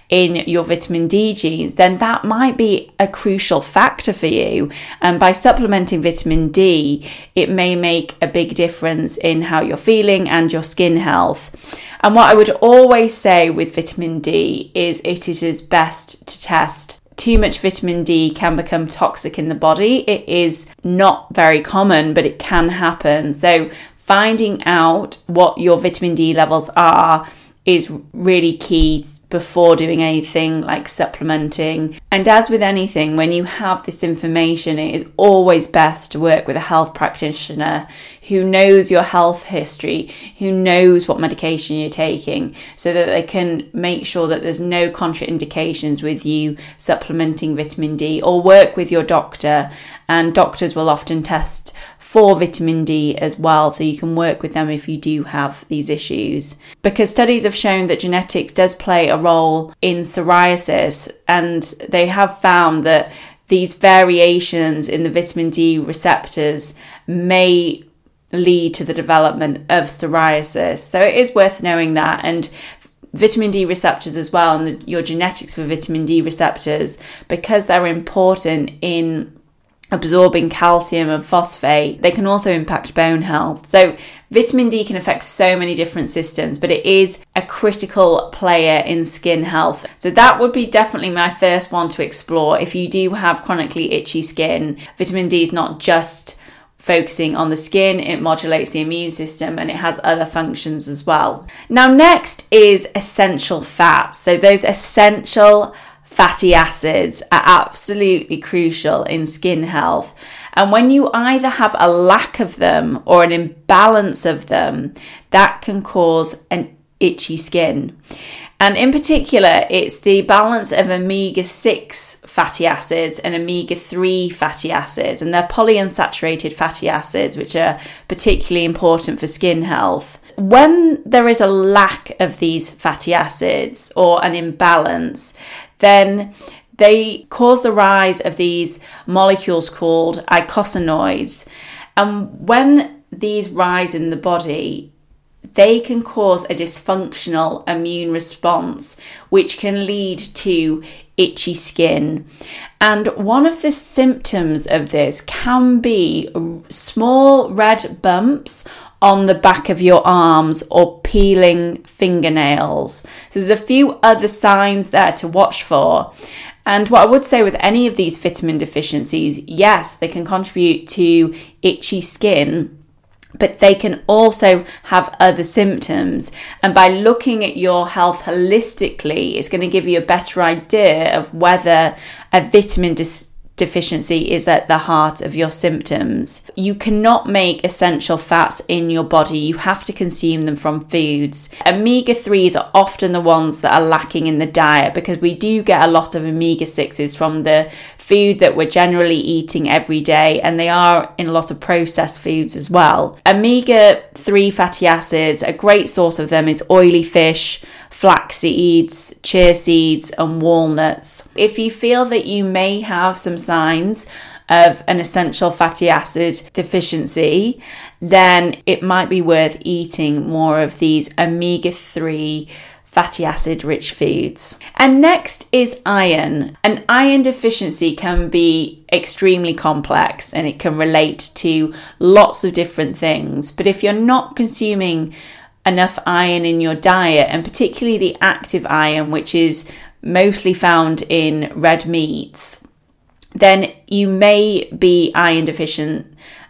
in 0.09 0.35
your 0.47 0.63
vitamin 0.63 1.07
D 1.07 1.33
genes, 1.33 1.75
then 1.75 1.97
that 1.97 2.23
might 2.23 2.57
be 2.57 2.91
a 2.99 3.07
crucial 3.07 3.61
factor 3.61 4.13
for 4.13 4.27
you. 4.27 4.71
And 5.01 5.19
by 5.19 5.31
supplementing 5.31 6.01
vitamin 6.01 6.49
D, 6.49 7.07
it 7.35 7.49
may 7.49 7.75
make 7.75 8.15
a 8.21 8.27
big 8.27 8.55
difference 8.55 9.17
in 9.17 9.43
how 9.43 9.61
you're 9.61 9.77
feeling 9.77 10.29
and 10.29 10.51
your 10.51 10.63
skin 10.63 10.97
health. 10.97 11.53
And 12.01 12.15
what 12.15 12.29
I 12.29 12.35
would 12.35 12.49
always 12.49 13.17
say 13.17 13.49
with 13.49 13.75
vitamin 13.75 14.19
D 14.19 14.71
is 14.73 15.01
it 15.03 15.27
is 15.27 15.61
best 15.61 16.25
to 16.27 16.41
test 16.41 16.96
too 17.17 17.37
much 17.37 17.59
vitamin 17.59 18.03
D 18.03 18.31
can 18.31 18.55
become 18.55 18.87
toxic 18.87 19.37
in 19.37 19.49
the 19.49 19.55
body. 19.55 20.09
It 20.09 20.27
is 20.29 20.69
not 20.83 21.33
very 21.33 21.61
common, 21.61 22.13
but 22.13 22.25
it 22.25 22.39
can 22.39 22.69
happen. 22.69 23.33
So, 23.33 23.69
finding 23.97 24.63
out 24.63 25.17
what 25.27 25.57
your 25.57 25.77
vitamin 25.79 26.15
D 26.15 26.33
levels 26.33 26.69
are 26.77 27.27
is 27.67 27.91
really 28.13 28.55
key 28.55 29.03
before 29.29 29.75
doing 29.75 30.01
anything 30.01 30.61
like 30.61 30.87
supplementing. 30.87 31.99
And 32.09 32.25
as 32.25 32.49
with 32.49 32.63
anything, 32.63 33.17
when 33.17 33.33
you 33.33 33.43
have 33.43 33.83
this 33.83 34.05
information, 34.05 34.79
it 34.79 34.95
is 34.95 35.09
always 35.17 35.67
best 35.67 36.13
to 36.13 36.19
work 36.19 36.47
with 36.47 36.55
a 36.55 36.61
health 36.61 36.93
practitioner 36.93 37.85
who 38.29 38.45
knows 38.45 38.89
your 38.89 39.03
health 39.03 39.43
history, 39.43 40.09
who 40.39 40.53
knows 40.53 41.09
what 41.09 41.19
medication 41.19 41.75
you're 41.75 41.89
taking, 41.89 42.55
so 42.77 42.93
that 42.93 43.07
they 43.07 43.21
can 43.21 43.69
make 43.73 44.05
sure 44.05 44.27
that 44.27 44.43
there's 44.43 44.61
no 44.61 44.89
contraindications 44.89 46.01
with 46.01 46.25
you 46.25 46.55
supplementing 46.77 47.57
vitamin 47.57 47.97
D 47.97 48.21
or 48.21 48.41
work 48.41 48.77
with 48.77 48.93
your 48.93 49.03
doctor. 49.03 49.69
And 50.07 50.33
doctors 50.33 50.73
will 50.73 50.89
often 50.89 51.21
test 51.21 51.75
for 52.17 52.35
vitamin 52.35 52.83
D 52.83 53.15
as 53.15 53.37
well, 53.37 53.69
so 53.69 53.83
you 53.83 53.95
can 53.95 54.15
work 54.15 54.41
with 54.41 54.53
them 54.53 54.71
if 54.71 54.87
you 54.89 54.97
do 54.97 55.21
have 55.21 55.63
these 55.67 55.87
issues. 55.87 56.59
Because 56.81 57.11
studies 57.11 57.43
have 57.43 57.53
shown 57.53 57.85
that 57.87 57.99
genetics 57.99 58.53
does 58.53 58.73
play 58.73 59.09
a 59.09 59.15
role 59.15 59.71
in 59.83 59.97
psoriasis, 59.97 61.11
and 61.27 61.61
they 61.87 62.07
have 62.07 62.41
found 62.41 62.83
that 62.85 63.11
these 63.49 63.75
variations 63.75 64.89
in 64.89 65.03
the 65.03 65.11
vitamin 65.11 65.51
D 65.51 65.77
receptors 65.77 66.73
may 67.05 67.83
lead 68.31 68.73
to 68.73 68.83
the 68.83 68.95
development 68.95 69.57
of 69.69 69.85
psoriasis. 69.85 70.79
So 70.79 70.99
it 70.99 71.13
is 71.13 71.35
worth 71.35 71.61
knowing 71.61 71.93
that. 71.93 72.25
And 72.25 72.49
vitamin 73.13 73.51
D 73.51 73.63
receptors 73.63 74.17
as 74.17 74.33
well, 74.33 74.57
and 74.57 74.67
the, 74.67 74.89
your 74.89 75.03
genetics 75.03 75.53
for 75.53 75.65
vitamin 75.65 76.07
D 76.07 76.23
receptors, 76.23 76.97
because 77.27 77.67
they're 77.67 77.85
important 77.85 78.71
in 78.81 79.36
absorbing 79.91 80.49
calcium 80.49 81.09
and 81.09 81.25
phosphate, 81.25 82.01
they 82.01 82.11
can 82.11 82.27
also 82.27 82.51
impact 82.51 82.93
bone 82.93 83.21
health. 83.21 83.65
So, 83.67 83.97
vitamin 84.29 84.69
D 84.69 84.83
can 84.83 84.97
affect 84.97 85.23
so 85.23 85.57
many 85.57 85.75
different 85.75 86.09
systems, 86.09 86.57
but 86.57 86.71
it 86.71 86.85
is 86.85 87.25
a 87.35 87.41
critical 87.41 88.29
player 88.31 88.83
in 88.83 89.05
skin 89.05 89.43
health. 89.43 89.85
So, 89.97 90.09
that 90.11 90.39
would 90.39 90.51
be 90.51 90.65
definitely 90.65 91.11
my 91.11 91.29
first 91.29 91.71
one 91.71 91.89
to 91.89 92.03
explore. 92.03 92.59
If 92.59 92.75
you 92.75 92.89
do 92.89 93.11
have 93.11 93.43
chronically 93.43 93.93
itchy 93.93 94.21
skin, 94.21 94.77
vitamin 94.97 95.29
D 95.29 95.41
is 95.41 95.53
not 95.53 95.79
just 95.79 96.37
focusing 96.77 97.35
on 97.35 97.49
the 97.49 97.57
skin, 97.57 97.99
it 97.99 98.21
modulates 98.21 98.71
the 98.71 98.79
immune 98.79 99.11
system 99.11 99.59
and 99.59 99.69
it 99.69 99.75
has 99.75 99.99
other 100.03 100.25
functions 100.25 100.87
as 100.87 101.05
well. 101.05 101.45
Now, 101.69 101.87
next 101.87 102.47
is 102.49 102.87
essential 102.95 103.61
fats. 103.61 104.17
So, 104.17 104.37
those 104.37 104.63
essential 104.63 105.75
fatty 106.07 106.53
acids 106.55 107.21
are 107.31 107.43
absolutely 107.45 108.37
crucial 108.37 109.03
in 109.03 109.27
skin 109.27 109.63
health. 109.63 110.15
And 110.53 110.71
when 110.71 110.89
you 110.89 111.11
either 111.13 111.49
have 111.49 111.75
a 111.77 111.91
lack 111.91 112.39
of 112.39 112.55
them 112.55 113.03
or 113.05 113.23
an 113.23 113.31
imbalance 113.31 114.25
of 114.25 114.47
them, 114.47 114.95
that 115.29 115.61
can 115.61 115.83
cause 115.83 116.47
an 116.49 116.75
itchy 116.99 117.37
skin. 117.37 117.95
And 118.59 118.75
in 118.75 118.91
particular, 118.91 119.67
it's 119.69 119.99
the 119.99 120.21
balance 120.23 120.71
of 120.71 120.89
omega 120.89 121.43
6 121.43 122.15
fatty 122.25 122.65
acids 122.65 123.19
and 123.19 123.35
omega 123.35 123.75
3 123.75 124.29
fatty 124.29 124.71
acids, 124.71 125.21
and 125.21 125.31
they're 125.31 125.47
polyunsaturated 125.47 126.53
fatty 126.53 126.89
acids, 126.89 127.37
which 127.37 127.55
are 127.55 127.79
particularly 128.07 128.65
important 128.65 129.19
for 129.19 129.27
skin 129.27 129.61
health. 129.61 130.19
When 130.37 131.03
there 131.05 131.27
is 131.27 131.41
a 131.41 131.47
lack 131.47 132.11
of 132.19 132.39
these 132.39 132.73
fatty 132.73 133.13
acids 133.13 133.91
or 133.95 134.23
an 134.25 134.33
imbalance, 134.33 135.35
then 135.79 136.33
they 136.77 137.25
cause 137.29 137.63
the 137.63 137.71
rise 137.71 138.19
of 138.21 138.37
these 138.37 138.79
molecules 139.05 139.69
called 139.69 140.23
eicosanoids. 140.27 141.47
And 141.95 142.47
when 142.47 143.03
these 143.11 143.49
rise 143.49 143.95
in 143.95 144.09
the 144.09 144.15
body, 144.15 144.91
they 145.55 145.79
can 145.79 146.03
cause 146.03 146.45
a 146.45 146.55
dysfunctional 146.55 147.67
immune 147.67 148.11
response, 148.11 148.99
which 149.29 149.57
can 149.57 149.87
lead 149.87 150.19
to 150.19 150.83
itchy 151.15 151.55
skin. 151.55 152.27
And 152.79 153.07
one 153.15 153.47
of 153.47 153.63
the 153.63 153.71
symptoms 153.71 154.67
of 154.67 154.91
this 154.91 155.21
can 155.21 155.79
be 155.79 156.29
small 156.69 157.49
red 157.49 158.01
bumps 158.03 158.67
on 159.01 159.25
the 159.27 159.35
back 159.35 159.69
of 159.69 159.81
your 159.81 160.05
arms 160.05 160.63
or 160.71 160.99
peeling 161.01 161.83
fingernails. 161.83 163.05
So 163.29 163.39
there's 163.39 163.59
a 163.59 163.63
few 163.63 163.99
other 164.03 164.27
signs 164.27 164.89
there 164.89 165.11
to 165.13 165.27
watch 165.27 165.63
for. 165.63 166.13
And 166.65 166.89
what 166.89 167.01
I 167.01 167.09
would 167.09 167.23
say 167.23 167.43
with 167.43 167.55
any 167.59 167.87
of 167.87 167.95
these 167.95 168.17
vitamin 168.17 168.57
deficiencies, 168.57 169.39
yes, 169.47 169.95
they 169.95 170.07
can 170.07 170.25
contribute 170.25 170.87
to 170.89 171.33
itchy 171.61 172.01
skin, 172.01 172.83
but 173.37 173.59
they 173.59 173.75
can 173.75 174.03
also 174.07 174.65
have 174.83 175.15
other 175.19 175.43
symptoms. 175.43 176.31
And 176.61 176.73
by 176.73 176.89
looking 176.89 177.43
at 177.45 177.55
your 177.55 177.87
health 177.87 178.23
holistically, 178.23 179.35
it's 179.35 179.49
going 179.49 179.61
to 179.61 179.67
give 179.67 179.87
you 179.87 179.99
a 179.99 180.05
better 180.05 180.41
idea 180.41 181.17
of 181.17 181.33
whether 181.33 181.95
a 182.33 182.41
vitamin 182.41 182.95
dis- 182.95 183.31
deficiency 183.57 184.31
is 184.31 184.47
at 184.47 184.67
the 184.67 184.77
heart 184.77 185.19
of 185.19 185.35
your 185.35 185.49
symptoms. 185.49 186.49
You 186.55 186.75
cannot 186.75 187.27
make 187.27 187.65
essential 187.65 188.17
fats 188.17 188.61
in 188.67 188.89
your 188.89 189.03
body, 189.03 189.39
you 189.39 189.57
have 189.57 189.83
to 189.85 189.93
consume 189.93 190.43
them 190.43 190.55
from 190.55 190.79
foods. 190.79 191.49
Omega 191.65 192.13
3s 192.13 192.55
are 192.55 192.69
often 192.73 193.11
the 193.11 193.19
ones 193.19 193.61
that 193.61 193.73
are 193.73 193.85
lacking 193.85 194.27
in 194.27 194.37
the 194.37 194.45
diet 194.45 194.93
because 194.93 195.17
we 195.17 195.33
do 195.33 195.63
get 195.63 195.83
a 195.83 195.91
lot 195.91 196.13
of 196.13 196.23
omega 196.23 196.65
6s 196.65 197.17
from 197.17 197.43
the 197.43 197.69
food 197.97 198.39
that 198.39 198.55
we're 198.55 198.69
generally 198.69 199.17
eating 199.17 199.67
every 199.69 199.99
day, 199.99 200.39
and 200.39 200.57
they 200.57 200.69
are 200.69 201.13
in 201.17 201.27
a 201.27 201.31
lot 201.31 201.51
of 201.51 201.59
processed 201.59 202.19
foods 202.19 202.55
as 202.55 202.69
well. 202.69 203.19
Omega 203.25 204.01
3 204.13 204.51
fatty 204.51 204.87
acids, 204.87 205.43
a 205.43 205.51
great 205.51 205.89
source 205.89 206.19
of 206.19 206.29
them 206.29 206.47
is 206.47 206.63
oily 206.69 207.03
fish 207.03 207.61
flax 207.89 208.37
seeds, 208.37 209.15
chia 209.23 209.55
seeds, 209.55 210.11
and 210.11 210.41
walnuts. 210.41 211.31
If 211.35 211.57
you 211.57 211.71
feel 211.71 212.05
that 212.05 212.25
you 212.25 212.43
may 212.43 212.81
have 212.81 213.17
some 213.17 213.37
signs 213.37 214.07
of 214.49 214.83
an 214.87 214.99
essential 214.99 215.51
fatty 215.51 215.89
acid 215.89 216.49
deficiency, 216.53 217.61
then 217.99 218.61
it 218.65 218.81
might 218.81 219.09
be 219.09 219.21
worth 219.21 219.57
eating 219.61 220.27
more 220.27 220.61
of 220.61 220.79
these 220.79 221.09
omega 221.17 221.71
3 221.71 222.47
fatty 222.97 223.25
acid 223.25 223.63
rich 223.63 223.91
foods. 223.91 224.59
And 224.77 225.01
next 225.01 225.47
is 225.51 225.81
iron. 225.85 226.57
An 226.63 226.83
iron 226.89 227.21
deficiency 227.21 227.95
can 227.95 228.29
be 228.29 228.85
extremely 228.91 229.53
complex 229.53 230.33
and 230.33 230.47
it 230.47 230.57
can 230.57 230.77
relate 230.77 231.29
to 231.35 231.73
lots 231.99 232.43
of 232.43 232.53
different 232.53 232.97
things. 232.97 233.51
But 233.51 233.67
if 233.67 233.83
you're 233.83 233.93
not 233.93 234.35
consuming 234.35 235.13
enough 235.67 235.99
iron 236.05 236.45
in 236.45 236.61
your 236.61 236.75
diet, 236.75 237.27
and 237.29 237.43
particularly 237.43 237.97
the 237.97 238.17
active 238.21 238.65
iron, 238.67 239.11
which 239.11 239.35
is 239.35 239.71
mostly 240.01 240.53
found 240.53 241.03
in 241.09 241.51
red 241.55 241.85
meats, 241.85 242.67
then 243.35 243.71
you 243.87 244.07
may 244.07 244.69
be 244.77 245.11
iron 245.13 245.45
deficient 245.45 246.07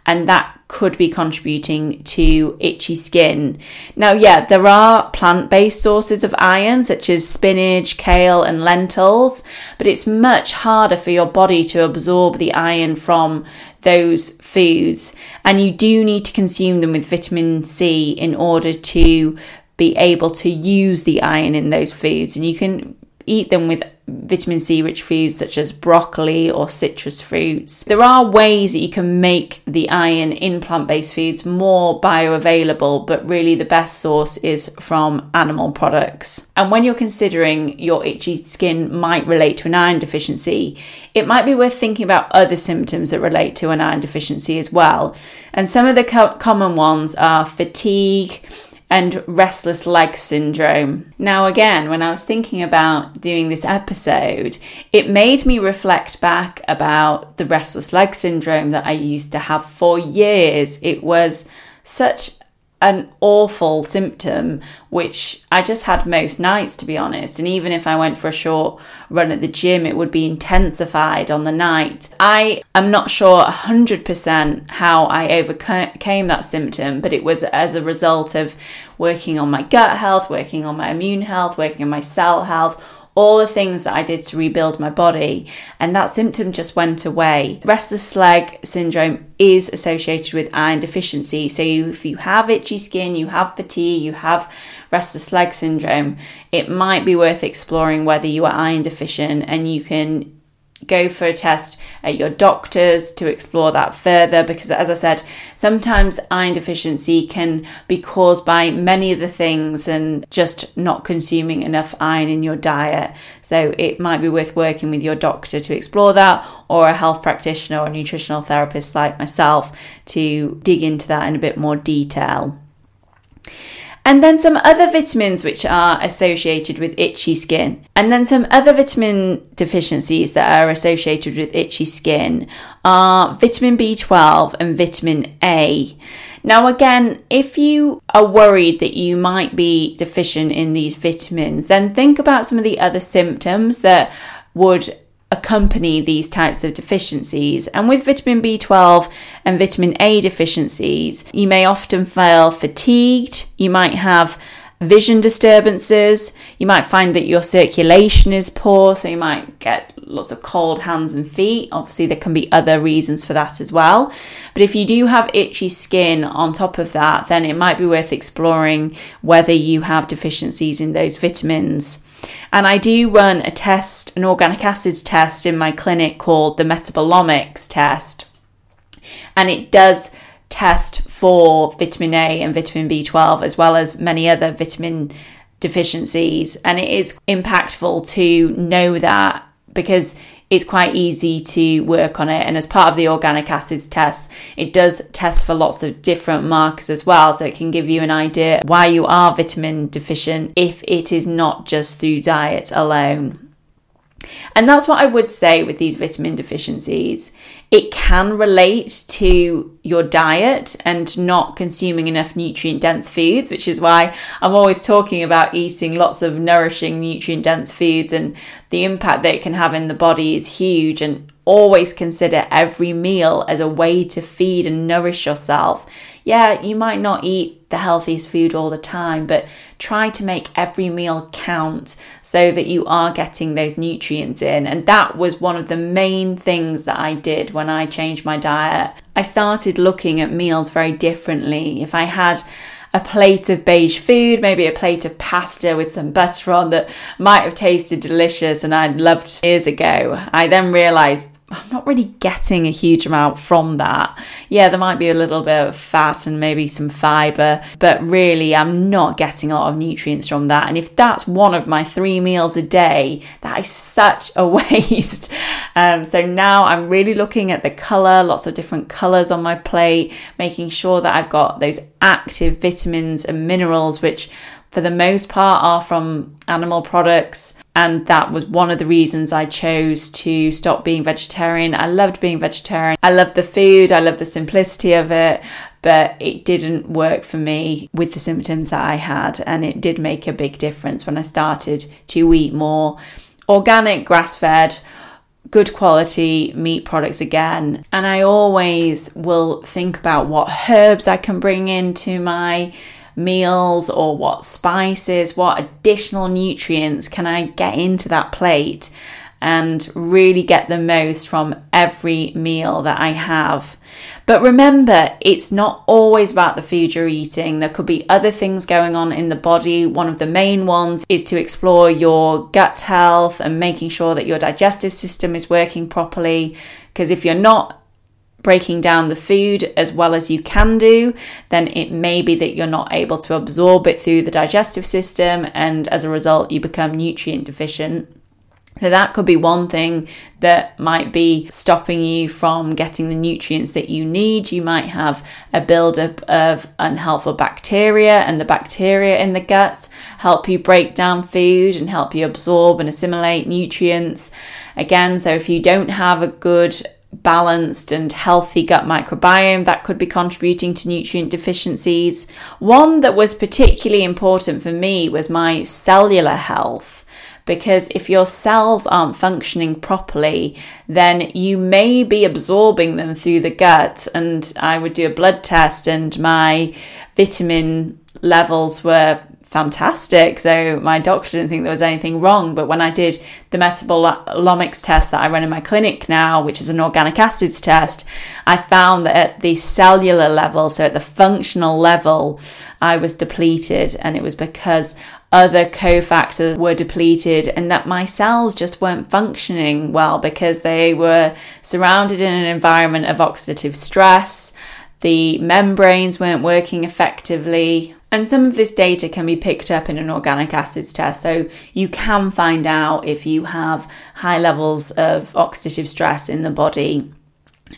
and 0.08 0.26
that 0.26 0.58
could 0.68 0.96
be 0.96 1.08
contributing 1.08 2.02
to 2.02 2.56
itchy 2.60 2.94
skin. 2.94 3.58
Now, 3.94 4.12
yeah, 4.12 4.44
there 4.44 4.66
are 4.66 5.10
plant 5.10 5.50
based 5.50 5.82
sources 5.82 6.24
of 6.24 6.34
iron, 6.38 6.82
such 6.84 7.10
as 7.10 7.28
spinach, 7.28 7.98
kale, 7.98 8.42
and 8.42 8.62
lentils, 8.62 9.42
but 9.76 9.86
it's 9.86 10.06
much 10.06 10.52
harder 10.52 10.96
for 10.96 11.10
your 11.10 11.26
body 11.26 11.62
to 11.64 11.84
absorb 11.84 12.38
the 12.38 12.54
iron 12.54 12.96
from 12.96 13.44
those 13.88 14.30
foods. 14.42 15.16
And 15.46 15.62
you 15.62 15.70
do 15.70 16.04
need 16.04 16.26
to 16.26 16.32
consume 16.32 16.82
them 16.82 16.92
with 16.92 17.06
vitamin 17.06 17.64
C 17.64 18.10
in 18.10 18.34
order 18.34 18.74
to 18.74 19.38
be 19.78 19.96
able 19.96 20.30
to 20.32 20.50
use 20.50 21.04
the 21.04 21.22
iron 21.22 21.54
in 21.54 21.70
those 21.70 21.90
foods. 21.90 22.36
And 22.36 22.44
you 22.44 22.54
can 22.54 22.96
eat 23.24 23.48
them 23.48 23.66
with 23.66 23.82
vitamin 24.08 24.60
C 24.60 24.82
rich 24.82 25.02
foods 25.02 25.36
such 25.36 25.58
as 25.58 25.72
broccoli 25.72 26.50
or 26.50 26.68
citrus 26.68 27.20
fruits. 27.20 27.84
There 27.84 28.02
are 28.02 28.24
ways 28.24 28.72
that 28.72 28.80
you 28.80 28.88
can 28.88 29.20
make 29.20 29.62
the 29.66 29.88
iron 29.90 30.32
in 30.32 30.60
plant 30.60 30.88
based 30.88 31.14
foods 31.14 31.44
more 31.44 32.00
bioavailable, 32.00 33.06
but 33.06 33.28
really 33.28 33.54
the 33.54 33.64
best 33.64 33.98
source 34.00 34.36
is 34.38 34.70
from 34.80 35.30
animal 35.34 35.72
products. 35.72 36.50
And 36.56 36.70
when 36.70 36.84
you're 36.84 36.94
considering 36.94 37.78
your 37.78 38.04
itchy 38.04 38.42
skin 38.44 38.94
might 38.94 39.26
relate 39.26 39.58
to 39.58 39.68
an 39.68 39.74
iron 39.74 39.98
deficiency, 39.98 40.76
it 41.14 41.26
might 41.26 41.46
be 41.46 41.54
worth 41.54 41.74
thinking 41.74 42.04
about 42.04 42.30
other 42.32 42.56
symptoms 42.56 43.10
that 43.10 43.20
relate 43.20 43.54
to 43.56 43.70
an 43.70 43.80
iron 43.80 44.00
deficiency 44.00 44.58
as 44.58 44.72
well. 44.72 45.14
And 45.52 45.68
some 45.68 45.86
of 45.86 45.96
the 45.96 46.04
co- 46.04 46.34
common 46.34 46.76
ones 46.76 47.14
are 47.14 47.44
fatigue 47.44 48.40
and 48.90 49.22
restless 49.26 49.86
leg 49.86 50.16
syndrome. 50.16 51.12
Now, 51.18 51.46
again, 51.46 51.90
when 51.90 52.02
I 52.02 52.10
was 52.10 52.24
thinking 52.24 52.62
about 52.62 53.20
doing 53.20 53.48
this 53.48 53.64
episode, 53.64 54.58
it 54.92 55.10
made 55.10 55.44
me 55.44 55.58
reflect 55.58 56.20
back 56.20 56.62
about 56.66 57.36
the 57.36 57.44
restless 57.44 57.92
leg 57.92 58.14
syndrome 58.14 58.70
that 58.70 58.86
I 58.86 58.92
used 58.92 59.32
to 59.32 59.38
have 59.38 59.64
for 59.64 59.98
years. 59.98 60.78
It 60.82 61.02
was 61.02 61.48
such 61.82 62.32
an 62.80 63.08
awful 63.20 63.82
symptom, 63.82 64.60
which 64.88 65.42
I 65.50 65.62
just 65.62 65.86
had 65.86 66.06
most 66.06 66.38
nights, 66.38 66.76
to 66.76 66.86
be 66.86 66.96
honest. 66.96 67.38
And 67.38 67.48
even 67.48 67.72
if 67.72 67.86
I 67.86 67.96
went 67.96 68.18
for 68.18 68.28
a 68.28 68.32
short 68.32 68.80
run 69.10 69.32
at 69.32 69.40
the 69.40 69.48
gym, 69.48 69.84
it 69.84 69.96
would 69.96 70.12
be 70.12 70.26
intensified 70.26 71.30
on 71.30 71.44
the 71.44 71.52
night. 71.52 72.14
I 72.20 72.62
am 72.74 72.90
not 72.90 73.10
sure 73.10 73.44
100% 73.44 74.70
how 74.70 75.06
I 75.06 75.28
overcame 75.30 76.26
that 76.28 76.44
symptom, 76.44 77.00
but 77.00 77.12
it 77.12 77.24
was 77.24 77.42
as 77.42 77.74
a 77.74 77.82
result 77.82 78.34
of 78.34 78.54
working 78.96 79.40
on 79.40 79.50
my 79.50 79.62
gut 79.62 79.96
health, 79.96 80.30
working 80.30 80.64
on 80.64 80.76
my 80.76 80.90
immune 80.90 81.22
health, 81.22 81.58
working 81.58 81.82
on 81.82 81.90
my 81.90 82.00
cell 82.00 82.44
health 82.44 82.97
all 83.18 83.38
the 83.38 83.48
things 83.48 83.82
that 83.82 83.94
I 83.94 84.04
did 84.04 84.22
to 84.22 84.36
rebuild 84.36 84.78
my 84.78 84.90
body, 84.90 85.48
and 85.80 85.94
that 85.96 86.06
symptom 86.06 86.52
just 86.52 86.76
went 86.76 87.04
away. 87.04 87.60
Restless 87.64 88.14
leg 88.14 88.60
syndrome 88.62 89.26
is 89.40 89.68
associated 89.70 90.34
with 90.34 90.54
iron 90.54 90.78
deficiency. 90.78 91.48
So, 91.48 91.62
if 91.64 92.04
you 92.04 92.18
have 92.18 92.48
itchy 92.48 92.78
skin, 92.78 93.16
you 93.16 93.26
have 93.26 93.56
fatigue, 93.56 94.02
you 94.02 94.12
have 94.12 94.48
restless 94.92 95.32
leg 95.32 95.52
syndrome, 95.52 96.16
it 96.52 96.70
might 96.70 97.04
be 97.04 97.16
worth 97.16 97.42
exploring 97.42 98.04
whether 98.04 98.28
you 98.28 98.44
are 98.44 98.52
iron 98.52 98.82
deficient 98.82 99.46
and 99.48 99.72
you 99.74 99.82
can 99.82 100.37
go 100.88 101.08
for 101.08 101.26
a 101.26 101.32
test 101.32 101.80
at 102.02 102.16
your 102.16 102.30
doctor's 102.30 103.12
to 103.12 103.30
explore 103.30 103.70
that 103.70 103.94
further 103.94 104.42
because 104.42 104.70
as 104.70 104.90
i 104.90 104.94
said 104.94 105.22
sometimes 105.54 106.18
iron 106.30 106.52
deficiency 106.52 107.26
can 107.26 107.66
be 107.86 107.98
caused 107.98 108.44
by 108.44 108.70
many 108.70 109.12
of 109.12 109.20
the 109.20 109.28
things 109.28 109.86
and 109.86 110.26
just 110.30 110.76
not 110.76 111.04
consuming 111.04 111.62
enough 111.62 111.94
iron 112.00 112.28
in 112.28 112.42
your 112.42 112.56
diet. 112.56 113.14
So 113.42 113.74
it 113.78 114.00
might 114.00 114.20
be 114.20 114.28
worth 114.28 114.56
working 114.56 114.90
with 114.90 115.02
your 115.02 115.14
doctor 115.14 115.60
to 115.60 115.76
explore 115.76 116.12
that 116.14 116.46
or 116.68 116.88
a 116.88 116.94
health 116.94 117.22
practitioner 117.22 117.80
or 117.80 117.88
nutritional 117.88 118.42
therapist 118.42 118.94
like 118.94 119.18
myself 119.18 119.76
to 120.06 120.60
dig 120.62 120.82
into 120.82 121.08
that 121.08 121.28
in 121.28 121.36
a 121.36 121.38
bit 121.38 121.56
more 121.56 121.76
detail 121.76 122.58
and 124.08 124.24
then 124.24 124.38
some 124.38 124.56
other 124.64 124.90
vitamins 124.90 125.44
which 125.44 125.66
are 125.66 126.02
associated 126.02 126.78
with 126.78 126.98
itchy 126.98 127.34
skin. 127.34 127.84
And 127.94 128.10
then 128.10 128.24
some 128.24 128.46
other 128.50 128.72
vitamin 128.72 129.46
deficiencies 129.54 130.32
that 130.32 130.58
are 130.58 130.70
associated 130.70 131.36
with 131.36 131.54
itchy 131.54 131.84
skin 131.84 132.48
are 132.86 133.34
vitamin 133.34 133.76
B12 133.76 134.54
and 134.58 134.78
vitamin 134.78 135.36
A. 135.44 135.94
Now, 136.42 136.68
again, 136.68 137.22
if 137.28 137.58
you 137.58 138.00
are 138.14 138.24
worried 138.24 138.80
that 138.80 138.96
you 138.96 139.14
might 139.14 139.54
be 139.54 139.94
deficient 139.96 140.52
in 140.52 140.72
these 140.72 140.96
vitamins, 140.96 141.68
then 141.68 141.94
think 141.94 142.18
about 142.18 142.46
some 142.46 142.56
of 142.56 142.64
the 142.64 142.80
other 142.80 143.00
symptoms 143.00 143.82
that 143.82 144.10
would 144.54 144.96
accompany 145.30 146.00
these 146.00 146.28
types 146.28 146.64
of 146.64 146.74
deficiencies. 146.74 147.66
And 147.68 147.88
with 147.88 148.04
vitamin 148.04 148.40
B12 148.40 149.10
and 149.44 149.58
vitamin 149.58 149.94
A 150.00 150.20
deficiencies, 150.20 151.28
you 151.32 151.46
may 151.46 151.64
often 151.64 152.04
feel 152.04 152.50
fatigued, 152.50 153.48
you 153.58 153.70
might 153.70 153.94
have 153.94 154.40
vision 154.80 155.20
disturbances, 155.20 156.32
you 156.58 156.66
might 156.66 156.86
find 156.86 157.14
that 157.14 157.26
your 157.26 157.42
circulation 157.42 158.32
is 158.32 158.48
poor, 158.48 158.94
so 158.94 159.08
you 159.08 159.16
might 159.16 159.58
get 159.58 159.92
lots 160.06 160.30
of 160.30 160.40
cold 160.40 160.80
hands 160.80 161.14
and 161.14 161.30
feet. 161.30 161.68
Obviously, 161.72 162.06
there 162.06 162.16
can 162.16 162.32
be 162.32 162.50
other 162.52 162.80
reasons 162.80 163.24
for 163.24 163.32
that 163.32 163.60
as 163.60 163.72
well. 163.72 164.12
But 164.54 164.62
if 164.62 164.74
you 164.74 164.84
do 164.84 165.06
have 165.06 165.30
itchy 165.34 165.68
skin 165.68 166.24
on 166.24 166.52
top 166.52 166.78
of 166.78 166.92
that, 166.92 167.26
then 167.26 167.44
it 167.44 167.56
might 167.56 167.78
be 167.78 167.86
worth 167.86 168.12
exploring 168.12 168.96
whether 169.20 169.52
you 169.52 169.82
have 169.82 170.08
deficiencies 170.08 170.80
in 170.80 170.92
those 170.92 171.16
vitamins. 171.16 172.04
And 172.52 172.66
I 172.66 172.78
do 172.78 173.10
run 173.10 173.42
a 173.42 173.50
test, 173.50 174.16
an 174.16 174.24
organic 174.24 174.64
acids 174.64 175.02
test 175.02 175.44
in 175.46 175.58
my 175.58 175.72
clinic 175.72 176.18
called 176.18 176.56
the 176.56 176.64
metabolomics 176.64 177.68
test. 177.68 178.26
And 179.36 179.50
it 179.50 179.70
does 179.70 180.14
test 180.48 181.08
for 181.08 181.72
vitamin 181.72 182.14
A 182.14 182.42
and 182.42 182.54
vitamin 182.54 182.88
B12, 182.88 183.42
as 183.42 183.58
well 183.58 183.76
as 183.76 183.98
many 183.98 184.28
other 184.28 184.50
vitamin 184.50 185.10
deficiencies. 185.60 186.56
And 186.56 186.78
it 186.78 186.88
is 186.88 187.18
impactful 187.28 188.08
to 188.10 188.50
know 188.50 188.98
that 188.98 189.46
because 189.72 190.18
it's 190.50 190.64
quite 190.64 190.94
easy 190.94 191.40
to 191.40 191.80
work 191.80 192.20
on 192.20 192.28
it. 192.28 192.46
And 192.46 192.56
as 192.56 192.66
part 192.66 192.88
of 192.88 192.96
the 192.96 193.08
organic 193.08 193.50
acids 193.50 193.86
test, 193.86 194.30
it 194.56 194.72
does 194.72 195.08
test 195.10 195.46
for 195.46 195.54
lots 195.54 195.82
of 195.82 196.00
different 196.02 196.44
markers 196.44 196.88
as 196.90 197.04
well. 197.04 197.34
So 197.34 197.44
it 197.44 197.54
can 197.54 197.70
give 197.70 197.88
you 197.88 198.00
an 198.00 198.10
idea 198.10 198.62
why 198.66 198.86
you 198.86 199.06
are 199.06 199.34
vitamin 199.34 199.88
deficient 199.88 200.52
if 200.56 200.82
it 200.88 201.12
is 201.12 201.26
not 201.26 201.66
just 201.66 202.00
through 202.00 202.22
diet 202.22 202.72
alone. 202.74 203.47
And 204.58 204.68
that's 204.68 204.88
what 204.88 204.98
I 204.98 205.06
would 205.06 205.30
say 205.30 205.62
with 205.62 205.78
these 205.78 205.96
vitamin 205.96 206.34
deficiencies. 206.34 207.30
It 207.70 207.92
can 207.92 208.36
relate 208.36 209.04
to 209.06 209.78
your 209.84 210.02
diet 210.02 210.74
and 210.84 211.16
not 211.16 211.54
consuming 211.54 212.08
enough 212.08 212.34
nutrient 212.34 212.80
dense 212.80 213.08
foods, 213.08 213.52
which 213.52 213.68
is 213.68 213.80
why 213.80 214.16
I'm 214.42 214.56
always 214.56 214.82
talking 214.82 215.22
about 215.22 215.54
eating 215.54 215.94
lots 215.94 216.22
of 216.22 216.40
nourishing, 216.40 216.98
nutrient 216.98 217.44
dense 217.44 217.72
foods 217.72 218.12
and 218.12 218.36
the 218.70 218.82
impact 218.82 219.22
that 219.22 219.36
it 219.36 219.42
can 219.42 219.54
have 219.54 219.74
in 219.74 219.86
the 219.86 219.94
body 219.94 220.34
is 220.34 220.58
huge. 220.58 221.02
And 221.02 221.32
always 221.48 221.94
consider 221.94 222.46
every 222.50 222.92
meal 222.92 223.42
as 223.48 223.58
a 223.58 223.66
way 223.66 224.04
to 224.04 224.20
feed 224.20 224.66
and 224.66 224.86
nourish 224.86 225.24
yourself 225.24 225.86
yeah, 226.28 226.60
you 226.60 226.76
might 226.76 227.00
not 227.00 227.24
eat 227.24 227.70
the 227.70 227.78
healthiest 227.78 228.28
food 228.28 228.54
all 228.54 228.68
the 228.68 228.76
time, 228.76 229.26
but 229.26 229.46
try 229.78 230.10
to 230.10 230.22
make 230.22 230.50
every 230.54 230.90
meal 230.90 231.30
count 231.32 231.96
so 232.22 232.50
that 232.50 232.66
you 232.66 232.84
are 232.84 233.14
getting 233.14 233.54
those 233.54 233.78
nutrients 233.78 234.42
in. 234.42 234.66
And 234.66 234.84
that 234.84 235.16
was 235.16 235.40
one 235.40 235.56
of 235.56 235.68
the 235.68 235.76
main 235.78 236.36
things 236.36 236.84
that 236.84 236.98
I 236.98 237.14
did 237.14 237.52
when 237.52 237.70
I 237.70 237.86
changed 237.86 238.26
my 238.26 238.36
diet. 238.36 238.92
I 239.16 239.22
started 239.22 239.78
looking 239.78 240.20
at 240.20 240.30
meals 240.30 240.68
very 240.68 240.92
differently. 240.92 241.80
If 241.80 241.94
I 241.94 242.02
had 242.02 242.42
a 242.92 243.00
plate 243.00 243.48
of 243.48 243.64
beige 243.64 243.98
food, 243.98 244.42
maybe 244.42 244.66
a 244.66 244.72
plate 244.72 245.06
of 245.06 245.16
pasta 245.16 245.76
with 245.78 245.92
some 245.92 246.12
butter 246.12 246.52
on 246.52 246.68
that 246.70 246.90
might 247.18 247.44
have 247.44 247.54
tasted 247.54 248.00
delicious 248.00 248.62
and 248.64 248.74
I'd 248.74 249.00
loved 249.00 249.40
years 249.42 249.66
ago. 249.66 250.22
I 250.30 250.46
then 250.46 250.72
realized 250.72 251.37
I'm 251.50 251.70
not 251.70 251.86
really 251.86 252.04
getting 252.04 252.66
a 252.66 252.70
huge 252.70 253.06
amount 253.06 253.38
from 253.38 253.78
that. 253.78 254.22
Yeah, 254.50 254.68
there 254.68 254.78
might 254.78 254.98
be 254.98 255.08
a 255.08 255.14
little 255.14 255.42
bit 255.42 255.68
of 255.68 255.76
fat 255.76 256.26
and 256.26 256.38
maybe 256.38 256.68
some 256.68 256.90
fiber, 256.90 257.64
but 257.78 258.02
really, 258.02 258.54
I'm 258.54 258.90
not 258.90 259.16
getting 259.16 259.50
a 259.50 259.54
lot 259.54 259.70
of 259.70 259.78
nutrients 259.78 260.28
from 260.28 260.48
that. 260.48 260.68
And 260.68 260.76
if 260.76 260.94
that's 260.94 261.26
one 261.26 261.54
of 261.54 261.66
my 261.66 261.84
three 261.84 262.20
meals 262.20 262.56
a 262.58 262.62
day, 262.62 263.22
that 263.40 263.60
is 263.60 263.66
such 263.66 264.30
a 264.36 264.46
waste. 264.58 265.32
Um, 265.74 266.04
so 266.04 266.26
now 266.26 266.64
I'm 266.64 266.90
really 266.90 267.14
looking 267.14 267.50
at 267.50 267.62
the 267.62 267.70
color, 267.70 268.22
lots 268.22 268.46
of 268.46 268.52
different 268.52 268.90
colors 268.90 269.30
on 269.30 269.42
my 269.42 269.54
plate, 269.54 270.12
making 270.38 270.68
sure 270.68 271.00
that 271.00 271.16
I've 271.16 271.30
got 271.30 271.60
those 271.60 271.92
active 272.02 272.58
vitamins 272.60 273.24
and 273.24 273.46
minerals, 273.46 274.02
which 274.02 274.28
for 274.70 274.82
the 274.82 274.90
most 274.90 275.30
part 275.30 275.64
are 275.64 275.80
from 275.80 276.36
animal 276.46 276.82
products 276.82 277.57
and 277.78 278.06
that 278.06 278.32
was 278.32 278.44
one 278.44 278.72
of 278.72 278.80
the 278.80 278.86
reasons 278.86 279.32
I 279.32 279.44
chose 279.44 280.10
to 280.10 280.50
stop 280.50 280.84
being 280.84 281.04
vegetarian. 281.04 281.76
I 281.76 281.86
loved 281.86 282.18
being 282.18 282.40
vegetarian. 282.40 282.98
I 283.04 283.12
loved 283.12 283.36
the 283.36 283.44
food, 283.44 283.92
I 283.92 284.00
loved 284.00 284.18
the 284.18 284.26
simplicity 284.26 284.94
of 284.94 285.12
it, 285.12 285.44
but 285.80 286.16
it 286.18 286.44
didn't 286.44 286.90
work 286.90 287.22
for 287.22 287.36
me 287.36 287.88
with 287.92 288.14
the 288.14 288.18
symptoms 288.18 288.70
that 288.70 288.84
I 288.84 288.96
had. 288.96 289.40
And 289.46 289.64
it 289.64 289.80
did 289.80 290.00
make 290.00 290.26
a 290.26 290.32
big 290.32 290.58
difference 290.58 291.06
when 291.06 291.16
I 291.16 291.22
started 291.22 291.86
to 292.08 292.34
eat 292.34 292.52
more 292.52 292.98
organic, 293.48 294.04
grass 294.04 294.34
fed, 294.34 294.80
good 295.48 295.72
quality 295.72 296.52
meat 296.56 296.84
products 296.84 297.20
again. 297.20 297.84
And 297.92 298.08
I 298.08 298.22
always 298.22 299.14
will 299.14 299.62
think 299.62 299.96
about 299.96 300.26
what 300.26 300.68
herbs 300.68 301.06
I 301.06 301.16
can 301.16 301.38
bring 301.38 301.68
into 301.68 302.18
my 302.18 302.74
meals 303.18 303.90
or 303.90 304.16
what 304.16 304.44
spices, 304.44 305.36
what 305.36 305.58
additional 305.58 306.28
nutrients 306.28 307.08
can 307.08 307.26
I 307.26 307.48
get 307.48 307.76
into 307.76 308.08
that 308.08 308.32
plate 308.32 308.90
and 309.40 309.88
really 309.94 310.42
get 310.42 310.68
the 310.68 310.78
most 310.78 311.28
from 311.28 311.54
every 311.72 312.32
meal 312.34 312.82
that 312.82 312.98
I 312.98 313.10
have. 313.10 313.76
But 314.26 314.42
remember, 314.42 315.16
it's 315.20 315.52
not 315.52 315.84
always 315.86 316.32
about 316.32 316.56
the 316.56 316.62
food 316.62 316.94
you're 316.94 317.06
eating. 317.06 317.58
There 317.58 317.68
could 317.68 317.86
be 317.86 318.08
other 318.08 318.32
things 318.32 318.66
going 318.66 318.96
on 318.96 319.12
in 319.12 319.28
the 319.28 319.36
body. 319.36 319.86
One 319.86 320.08
of 320.08 320.18
the 320.18 320.26
main 320.26 320.66
ones 320.66 321.06
is 321.08 321.22
to 321.24 321.38
explore 321.38 321.90
your 321.90 322.48
gut 322.48 322.80
health 322.80 323.40
and 323.40 323.60
making 323.60 323.90
sure 323.90 324.14
that 324.16 324.26
your 324.26 324.38
digestive 324.40 324.92
system 324.92 325.36
is 325.36 325.48
working 325.48 325.88
properly. 325.88 326.56
Because 326.92 327.10
if 327.10 327.24
you're 327.24 327.34
not 327.36 327.80
breaking 328.42 328.80
down 328.80 329.08
the 329.08 329.16
food 329.16 329.64
as 329.76 329.92
well 329.92 330.14
as 330.14 330.30
you 330.30 330.42
can 330.42 330.78
do, 330.78 331.14
then 331.48 331.68
it 331.68 331.90
may 331.90 332.22
be 332.22 332.34
that 332.36 332.54
you're 332.54 332.66
not 332.66 332.92
able 332.92 333.18
to 333.18 333.34
absorb 333.34 333.86
it 333.86 334.00
through 334.00 334.22
the 334.22 334.30
digestive 334.30 334.86
system, 334.86 335.46
and 335.54 335.88
as 335.88 336.04
a 336.04 336.10
result, 336.10 336.50
you 336.50 336.60
become 336.60 336.92
nutrient 336.92 337.44
deficient. 337.44 338.08
So, 338.80 338.90
that 338.90 339.12
could 339.12 339.26
be 339.26 339.34
one 339.34 339.66
thing 339.66 340.06
that 340.38 340.78
might 340.78 341.12
be 341.12 341.48
stopping 341.50 342.00
you 342.00 342.28
from 342.28 342.76
getting 342.76 343.08
the 343.08 343.16
nutrients 343.16 343.72
that 343.72 343.88
you 343.88 344.04
need. 344.04 344.52
You 344.52 344.62
might 344.62 344.84
have 344.84 345.26
a 345.52 345.60
buildup 345.60 346.22
of 346.30 346.68
unhelpful 346.78 347.32
bacteria, 347.32 348.20
and 348.20 348.40
the 348.40 348.44
bacteria 348.44 349.18
in 349.18 349.32
the 349.32 349.40
guts 349.40 349.90
help 350.18 350.48
you 350.48 350.60
break 350.60 350.94
down 350.94 351.24
food 351.24 351.74
and 351.74 351.90
help 351.90 352.14
you 352.14 352.24
absorb 352.24 352.78
and 352.78 352.88
assimilate 352.88 353.48
nutrients. 353.48 354.30
Again, 354.76 355.18
so 355.18 355.30
if 355.34 355.48
you 355.48 355.60
don't 355.60 355.90
have 355.90 356.22
a 356.22 356.28
good 356.28 356.86
balanced 357.12 357.90
and 357.90 358.12
healthy 358.12 358.62
gut 358.62 358.84
microbiome 358.84 359.64
that 359.64 359.84
could 359.84 359.98
be 359.98 360.06
contributing 360.06 360.74
to 360.74 360.88
nutrient 360.88 361.30
deficiencies. 361.30 362.30
One 362.58 363.00
that 363.00 363.16
was 363.16 363.34
particularly 363.34 364.04
important 364.04 364.62
for 364.62 364.72
me 364.72 365.08
was 365.08 365.30
my 365.30 365.64
cellular 365.64 366.36
health 366.36 367.06
because 367.48 367.88
if 367.94 368.10
your 368.10 368.26
cells 368.26 368.86
aren't 368.86 369.16
functioning 369.16 369.74
properly, 369.74 370.54
then 370.86 371.30
you 371.34 371.56
may 371.56 372.04
be 372.04 372.26
absorbing 372.26 372.96
them 372.96 373.14
through 373.14 373.40
the 373.40 373.50
gut. 373.50 374.06
And 374.14 374.52
I 374.60 374.78
would 374.78 374.92
do 374.92 375.06
a 375.06 375.14
blood 375.14 375.42
test, 375.42 375.88
and 375.88 376.16
my 376.18 376.74
vitamin 377.16 377.98
levels 378.20 378.84
were 378.84 379.22
fantastic. 379.48 380.38
So 380.38 380.78
my 380.80 380.98
doctor 380.98 381.38
didn't 381.38 381.48
think 381.48 381.62
there 381.62 381.72
was 381.72 381.80
anything 381.80 382.20
wrong. 382.20 382.54
But 382.54 382.68
when 382.68 382.82
I 382.82 382.90
did 382.90 383.20
the 383.48 383.56
metabolomics 383.56 384.84
test 384.84 385.10
that 385.10 385.22
I 385.22 385.28
run 385.30 385.42
in 385.42 385.48
my 385.48 385.60
clinic 385.60 386.06
now, 386.06 386.42
which 386.44 386.60
is 386.60 386.68
an 386.68 386.80
organic 386.80 387.18
acids 387.18 387.60
test, 387.60 388.04
I 388.46 388.58
found 388.58 389.06
that 389.06 389.16
at 389.16 389.40
the 389.40 389.56
cellular 389.56 390.28
level, 390.28 390.68
so 390.68 390.84
at 390.84 390.92
the 390.92 391.00
functional 391.00 391.78
level, 391.78 392.40
I 392.82 392.98
was 392.98 393.14
depleted. 393.14 393.96
And 394.00 394.16
it 394.18 394.22
was 394.22 394.36
because 394.36 394.94
other 395.32 395.64
cofactors 395.64 396.58
were 396.58 396.74
depleted 396.74 397.48
and 397.48 397.70
that 397.70 397.86
my 397.86 398.04
cells 398.04 398.54
just 398.54 398.82
weren't 398.82 399.10
functioning 399.10 399.92
well 399.92 400.18
because 400.18 400.60
they 400.60 400.92
were 400.92 401.34
surrounded 401.62 402.20
in 402.20 402.32
an 402.32 402.44
environment 402.44 403.06
of 403.06 403.16
oxidative 403.16 403.76
stress. 403.76 404.52
The 405.00 405.38
membranes 405.38 406.20
weren't 406.20 406.42
working 406.42 406.84
effectively. 406.84 407.94
And 408.10 408.28
some 408.28 408.46
of 408.46 408.56
this 408.56 408.72
data 408.72 409.08
can 409.08 409.26
be 409.26 409.36
picked 409.36 409.70
up 409.70 409.90
in 409.90 409.98
an 409.98 410.08
organic 410.08 410.54
acids 410.54 410.92
test. 410.92 411.20
So 411.20 411.48
you 411.74 411.88
can 411.88 412.30
find 412.30 412.66
out 412.66 413.04
if 413.04 413.26
you 413.26 413.44
have 413.44 413.90
high 414.16 414.38
levels 414.38 414.90
of 414.92 415.32
oxidative 415.34 415.88
stress 415.88 416.28
in 416.28 416.42
the 416.42 416.50
body 416.50 417.12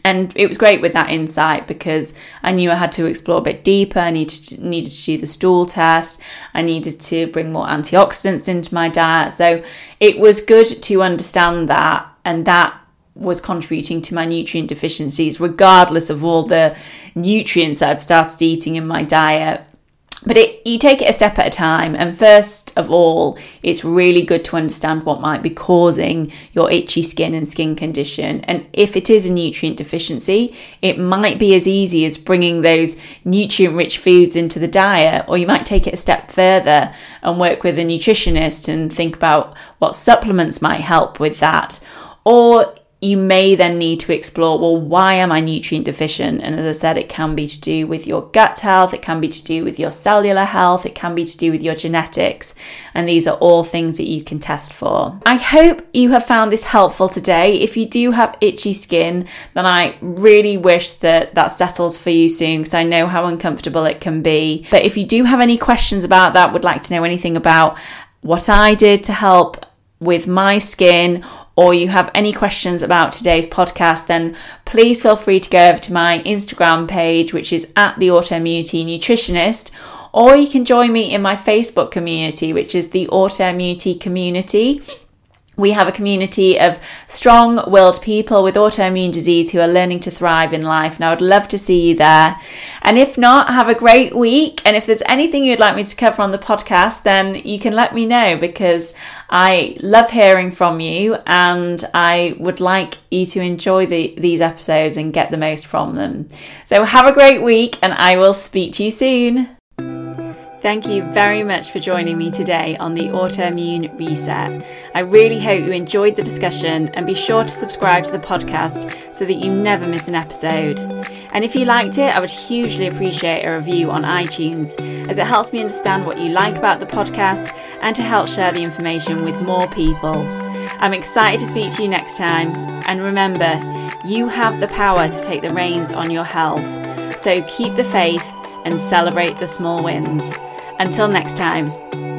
and 0.04 0.32
it 0.36 0.48
was 0.48 0.58
great 0.58 0.80
with 0.80 0.92
that 0.92 1.10
insight 1.10 1.66
because 1.66 2.14
I 2.42 2.52
knew 2.52 2.70
I 2.70 2.76
had 2.76 2.92
to 2.92 3.06
explore 3.06 3.38
a 3.38 3.42
bit 3.42 3.64
deeper. 3.64 3.98
I 3.98 4.10
needed 4.10 4.44
to, 4.44 4.64
needed 4.64 4.90
to 4.90 5.04
do 5.04 5.18
the 5.18 5.26
stool 5.26 5.66
test. 5.66 6.22
I 6.54 6.62
needed 6.62 7.00
to 7.00 7.26
bring 7.28 7.52
more 7.52 7.66
antioxidants 7.66 8.48
into 8.48 8.74
my 8.74 8.88
diet. 8.88 9.34
So 9.34 9.62
it 9.98 10.18
was 10.18 10.40
good 10.40 10.66
to 10.66 11.02
understand 11.02 11.68
that, 11.68 12.06
and 12.24 12.46
that 12.46 12.76
was 13.14 13.40
contributing 13.40 14.00
to 14.02 14.14
my 14.14 14.24
nutrient 14.24 14.68
deficiencies, 14.68 15.40
regardless 15.40 16.08
of 16.08 16.24
all 16.24 16.44
the 16.44 16.76
nutrients 17.14 17.80
that 17.80 17.90
I'd 17.90 18.00
started 18.00 18.40
eating 18.40 18.76
in 18.76 18.86
my 18.86 19.02
diet 19.02 19.64
but 20.26 20.36
it, 20.36 20.66
you 20.66 20.78
take 20.78 21.00
it 21.00 21.08
a 21.08 21.12
step 21.12 21.38
at 21.38 21.46
a 21.46 21.50
time 21.50 21.94
and 21.94 22.18
first 22.18 22.76
of 22.76 22.90
all 22.90 23.38
it's 23.62 23.84
really 23.84 24.22
good 24.22 24.44
to 24.44 24.56
understand 24.56 25.04
what 25.04 25.20
might 25.20 25.42
be 25.42 25.50
causing 25.50 26.30
your 26.52 26.70
itchy 26.70 27.02
skin 27.02 27.34
and 27.34 27.48
skin 27.48 27.74
condition 27.74 28.40
and 28.42 28.66
if 28.72 28.96
it 28.96 29.08
is 29.08 29.28
a 29.28 29.32
nutrient 29.32 29.76
deficiency 29.76 30.54
it 30.82 30.98
might 30.98 31.38
be 31.38 31.54
as 31.54 31.66
easy 31.66 32.04
as 32.04 32.18
bringing 32.18 32.60
those 32.60 33.00
nutrient 33.24 33.74
rich 33.74 33.98
foods 33.98 34.36
into 34.36 34.58
the 34.58 34.68
diet 34.68 35.24
or 35.28 35.38
you 35.38 35.46
might 35.46 35.64
take 35.66 35.86
it 35.86 35.94
a 35.94 35.96
step 35.96 36.30
further 36.30 36.92
and 37.22 37.40
work 37.40 37.62
with 37.62 37.78
a 37.78 37.82
nutritionist 37.82 38.68
and 38.68 38.92
think 38.92 39.16
about 39.16 39.56
what 39.78 39.94
supplements 39.94 40.62
might 40.62 40.80
help 40.80 41.20
with 41.20 41.40
that. 41.40 41.80
Or 42.24 42.74
you 43.02 43.16
may 43.16 43.54
then 43.54 43.78
need 43.78 43.98
to 44.00 44.14
explore 44.14 44.58
well, 44.58 44.76
why 44.76 45.14
am 45.14 45.32
I 45.32 45.40
nutrient 45.40 45.86
deficient? 45.86 46.42
And 46.42 46.54
as 46.54 46.76
I 46.76 46.78
said, 46.78 46.98
it 46.98 47.08
can 47.08 47.34
be 47.34 47.46
to 47.46 47.60
do 47.60 47.86
with 47.86 48.06
your 48.06 48.22
gut 48.22 48.58
health, 48.58 48.92
it 48.92 49.00
can 49.00 49.20
be 49.20 49.28
to 49.28 49.44
do 49.44 49.64
with 49.64 49.78
your 49.78 49.90
cellular 49.90 50.44
health, 50.44 50.84
it 50.84 50.94
can 50.94 51.14
be 51.14 51.24
to 51.24 51.38
do 51.38 51.50
with 51.50 51.62
your 51.62 51.74
genetics. 51.74 52.54
And 52.92 53.08
these 53.08 53.26
are 53.26 53.38
all 53.38 53.64
things 53.64 53.96
that 53.96 54.08
you 54.08 54.22
can 54.22 54.38
test 54.38 54.74
for. 54.74 55.18
I 55.24 55.36
hope 55.36 55.86
you 55.94 56.10
have 56.10 56.26
found 56.26 56.52
this 56.52 56.64
helpful 56.64 57.08
today. 57.08 57.54
If 57.54 57.74
you 57.76 57.86
do 57.86 58.10
have 58.10 58.36
itchy 58.42 58.74
skin, 58.74 59.26
then 59.54 59.64
I 59.64 59.96
really 60.02 60.58
wish 60.58 60.92
that 60.94 61.34
that 61.34 61.48
settles 61.48 61.96
for 61.96 62.10
you 62.10 62.28
soon 62.28 62.60
because 62.60 62.74
I 62.74 62.82
know 62.82 63.06
how 63.06 63.24
uncomfortable 63.24 63.86
it 63.86 64.02
can 64.02 64.20
be. 64.20 64.66
But 64.70 64.84
if 64.84 64.98
you 64.98 65.06
do 65.06 65.24
have 65.24 65.40
any 65.40 65.56
questions 65.56 66.04
about 66.04 66.34
that, 66.34 66.52
would 66.52 66.64
like 66.64 66.82
to 66.84 66.94
know 66.94 67.04
anything 67.04 67.36
about 67.36 67.78
what 68.20 68.50
I 68.50 68.74
did 68.74 69.02
to 69.04 69.14
help 69.14 69.64
with 70.00 70.26
my 70.26 70.58
skin 70.58 71.24
or 71.56 71.74
you 71.74 71.88
have 71.88 72.10
any 72.14 72.32
questions 72.32 72.82
about 72.82 73.12
today's 73.12 73.48
podcast, 73.48 74.06
then 74.06 74.36
please 74.64 75.02
feel 75.02 75.16
free 75.16 75.40
to 75.40 75.50
go 75.50 75.68
over 75.68 75.78
to 75.78 75.92
my 75.92 76.22
Instagram 76.24 76.88
page, 76.88 77.32
which 77.32 77.52
is 77.52 77.72
at 77.76 77.98
the 77.98 78.08
Autoimmunity 78.08 78.84
Nutritionist, 78.84 79.70
or 80.12 80.36
you 80.36 80.48
can 80.48 80.64
join 80.64 80.92
me 80.92 81.12
in 81.12 81.22
my 81.22 81.36
Facebook 81.36 81.90
community, 81.90 82.52
which 82.52 82.74
is 82.74 82.90
the 82.90 83.06
Autoimmunity 83.08 84.00
Community. 84.00 84.80
We 85.60 85.72
have 85.72 85.86
a 85.86 85.92
community 85.92 86.58
of 86.58 86.80
strong 87.06 87.70
willed 87.70 88.00
people 88.00 88.42
with 88.42 88.54
autoimmune 88.54 89.12
disease 89.12 89.52
who 89.52 89.60
are 89.60 89.68
learning 89.68 90.00
to 90.00 90.10
thrive 90.10 90.54
in 90.54 90.62
life, 90.62 90.96
and 90.96 91.04
I 91.04 91.10
would 91.10 91.20
love 91.20 91.48
to 91.48 91.58
see 91.58 91.90
you 91.90 91.96
there. 91.96 92.40
And 92.80 92.96
if 92.96 93.18
not, 93.18 93.48
have 93.48 93.68
a 93.68 93.74
great 93.74 94.16
week. 94.16 94.62
And 94.64 94.74
if 94.74 94.86
there's 94.86 95.02
anything 95.06 95.44
you'd 95.44 95.60
like 95.60 95.76
me 95.76 95.84
to 95.84 95.96
cover 95.96 96.22
on 96.22 96.30
the 96.30 96.38
podcast, 96.38 97.02
then 97.02 97.34
you 97.34 97.58
can 97.58 97.74
let 97.74 97.94
me 97.94 98.06
know 98.06 98.38
because 98.38 98.94
I 99.28 99.76
love 99.80 100.08
hearing 100.10 100.50
from 100.50 100.80
you 100.80 101.18
and 101.26 101.84
I 101.92 102.36
would 102.38 102.60
like 102.60 102.96
you 103.10 103.26
to 103.26 103.40
enjoy 103.40 103.84
the, 103.84 104.14
these 104.16 104.40
episodes 104.40 104.96
and 104.96 105.12
get 105.12 105.30
the 105.30 105.36
most 105.36 105.66
from 105.66 105.94
them. 105.94 106.28
So 106.64 106.84
have 106.84 107.06
a 107.06 107.12
great 107.12 107.42
week, 107.42 107.78
and 107.82 107.92
I 107.92 108.16
will 108.16 108.32
speak 108.32 108.72
to 108.74 108.84
you 108.84 108.90
soon. 108.90 109.59
Thank 110.60 110.88
you 110.88 111.04
very 111.04 111.42
much 111.42 111.70
for 111.70 111.78
joining 111.78 112.18
me 112.18 112.30
today 112.30 112.76
on 112.76 112.92
the 112.92 113.08
Autoimmune 113.08 113.98
Reset. 113.98 114.62
I 114.94 115.00
really 115.00 115.40
hope 115.40 115.64
you 115.64 115.72
enjoyed 115.72 116.16
the 116.16 116.22
discussion 116.22 116.90
and 116.90 117.06
be 117.06 117.14
sure 117.14 117.44
to 117.44 117.48
subscribe 117.48 118.04
to 118.04 118.12
the 118.12 118.18
podcast 118.18 119.14
so 119.14 119.24
that 119.24 119.36
you 119.36 119.50
never 119.50 119.86
miss 119.86 120.06
an 120.06 120.14
episode. 120.14 120.80
And 121.32 121.44
if 121.44 121.56
you 121.56 121.64
liked 121.64 121.96
it, 121.96 122.14
I 122.14 122.20
would 122.20 122.30
hugely 122.30 122.88
appreciate 122.88 123.42
a 123.46 123.54
review 123.56 123.90
on 123.90 124.02
iTunes 124.02 124.78
as 125.08 125.16
it 125.16 125.26
helps 125.26 125.50
me 125.50 125.60
understand 125.60 126.04
what 126.04 126.18
you 126.18 126.28
like 126.28 126.58
about 126.58 126.78
the 126.78 126.84
podcast 126.84 127.56
and 127.80 127.96
to 127.96 128.02
help 128.02 128.28
share 128.28 128.52
the 128.52 128.62
information 128.62 129.22
with 129.22 129.40
more 129.40 129.66
people. 129.68 130.26
I'm 130.78 130.92
excited 130.92 131.40
to 131.40 131.46
speak 131.46 131.74
to 131.76 131.84
you 131.84 131.88
next 131.88 132.18
time. 132.18 132.48
And 132.84 133.00
remember, 133.00 133.58
you 134.04 134.28
have 134.28 134.60
the 134.60 134.68
power 134.68 135.08
to 135.08 135.24
take 135.24 135.40
the 135.40 135.54
reins 135.54 135.90
on 135.90 136.10
your 136.10 136.24
health. 136.24 137.18
So 137.18 137.40
keep 137.48 137.76
the 137.76 137.84
faith 137.84 138.36
and 138.64 138.80
celebrate 138.80 139.38
the 139.38 139.46
small 139.46 139.82
wins. 139.82 140.34
Until 140.78 141.08
next 141.08 141.36
time. 141.36 142.09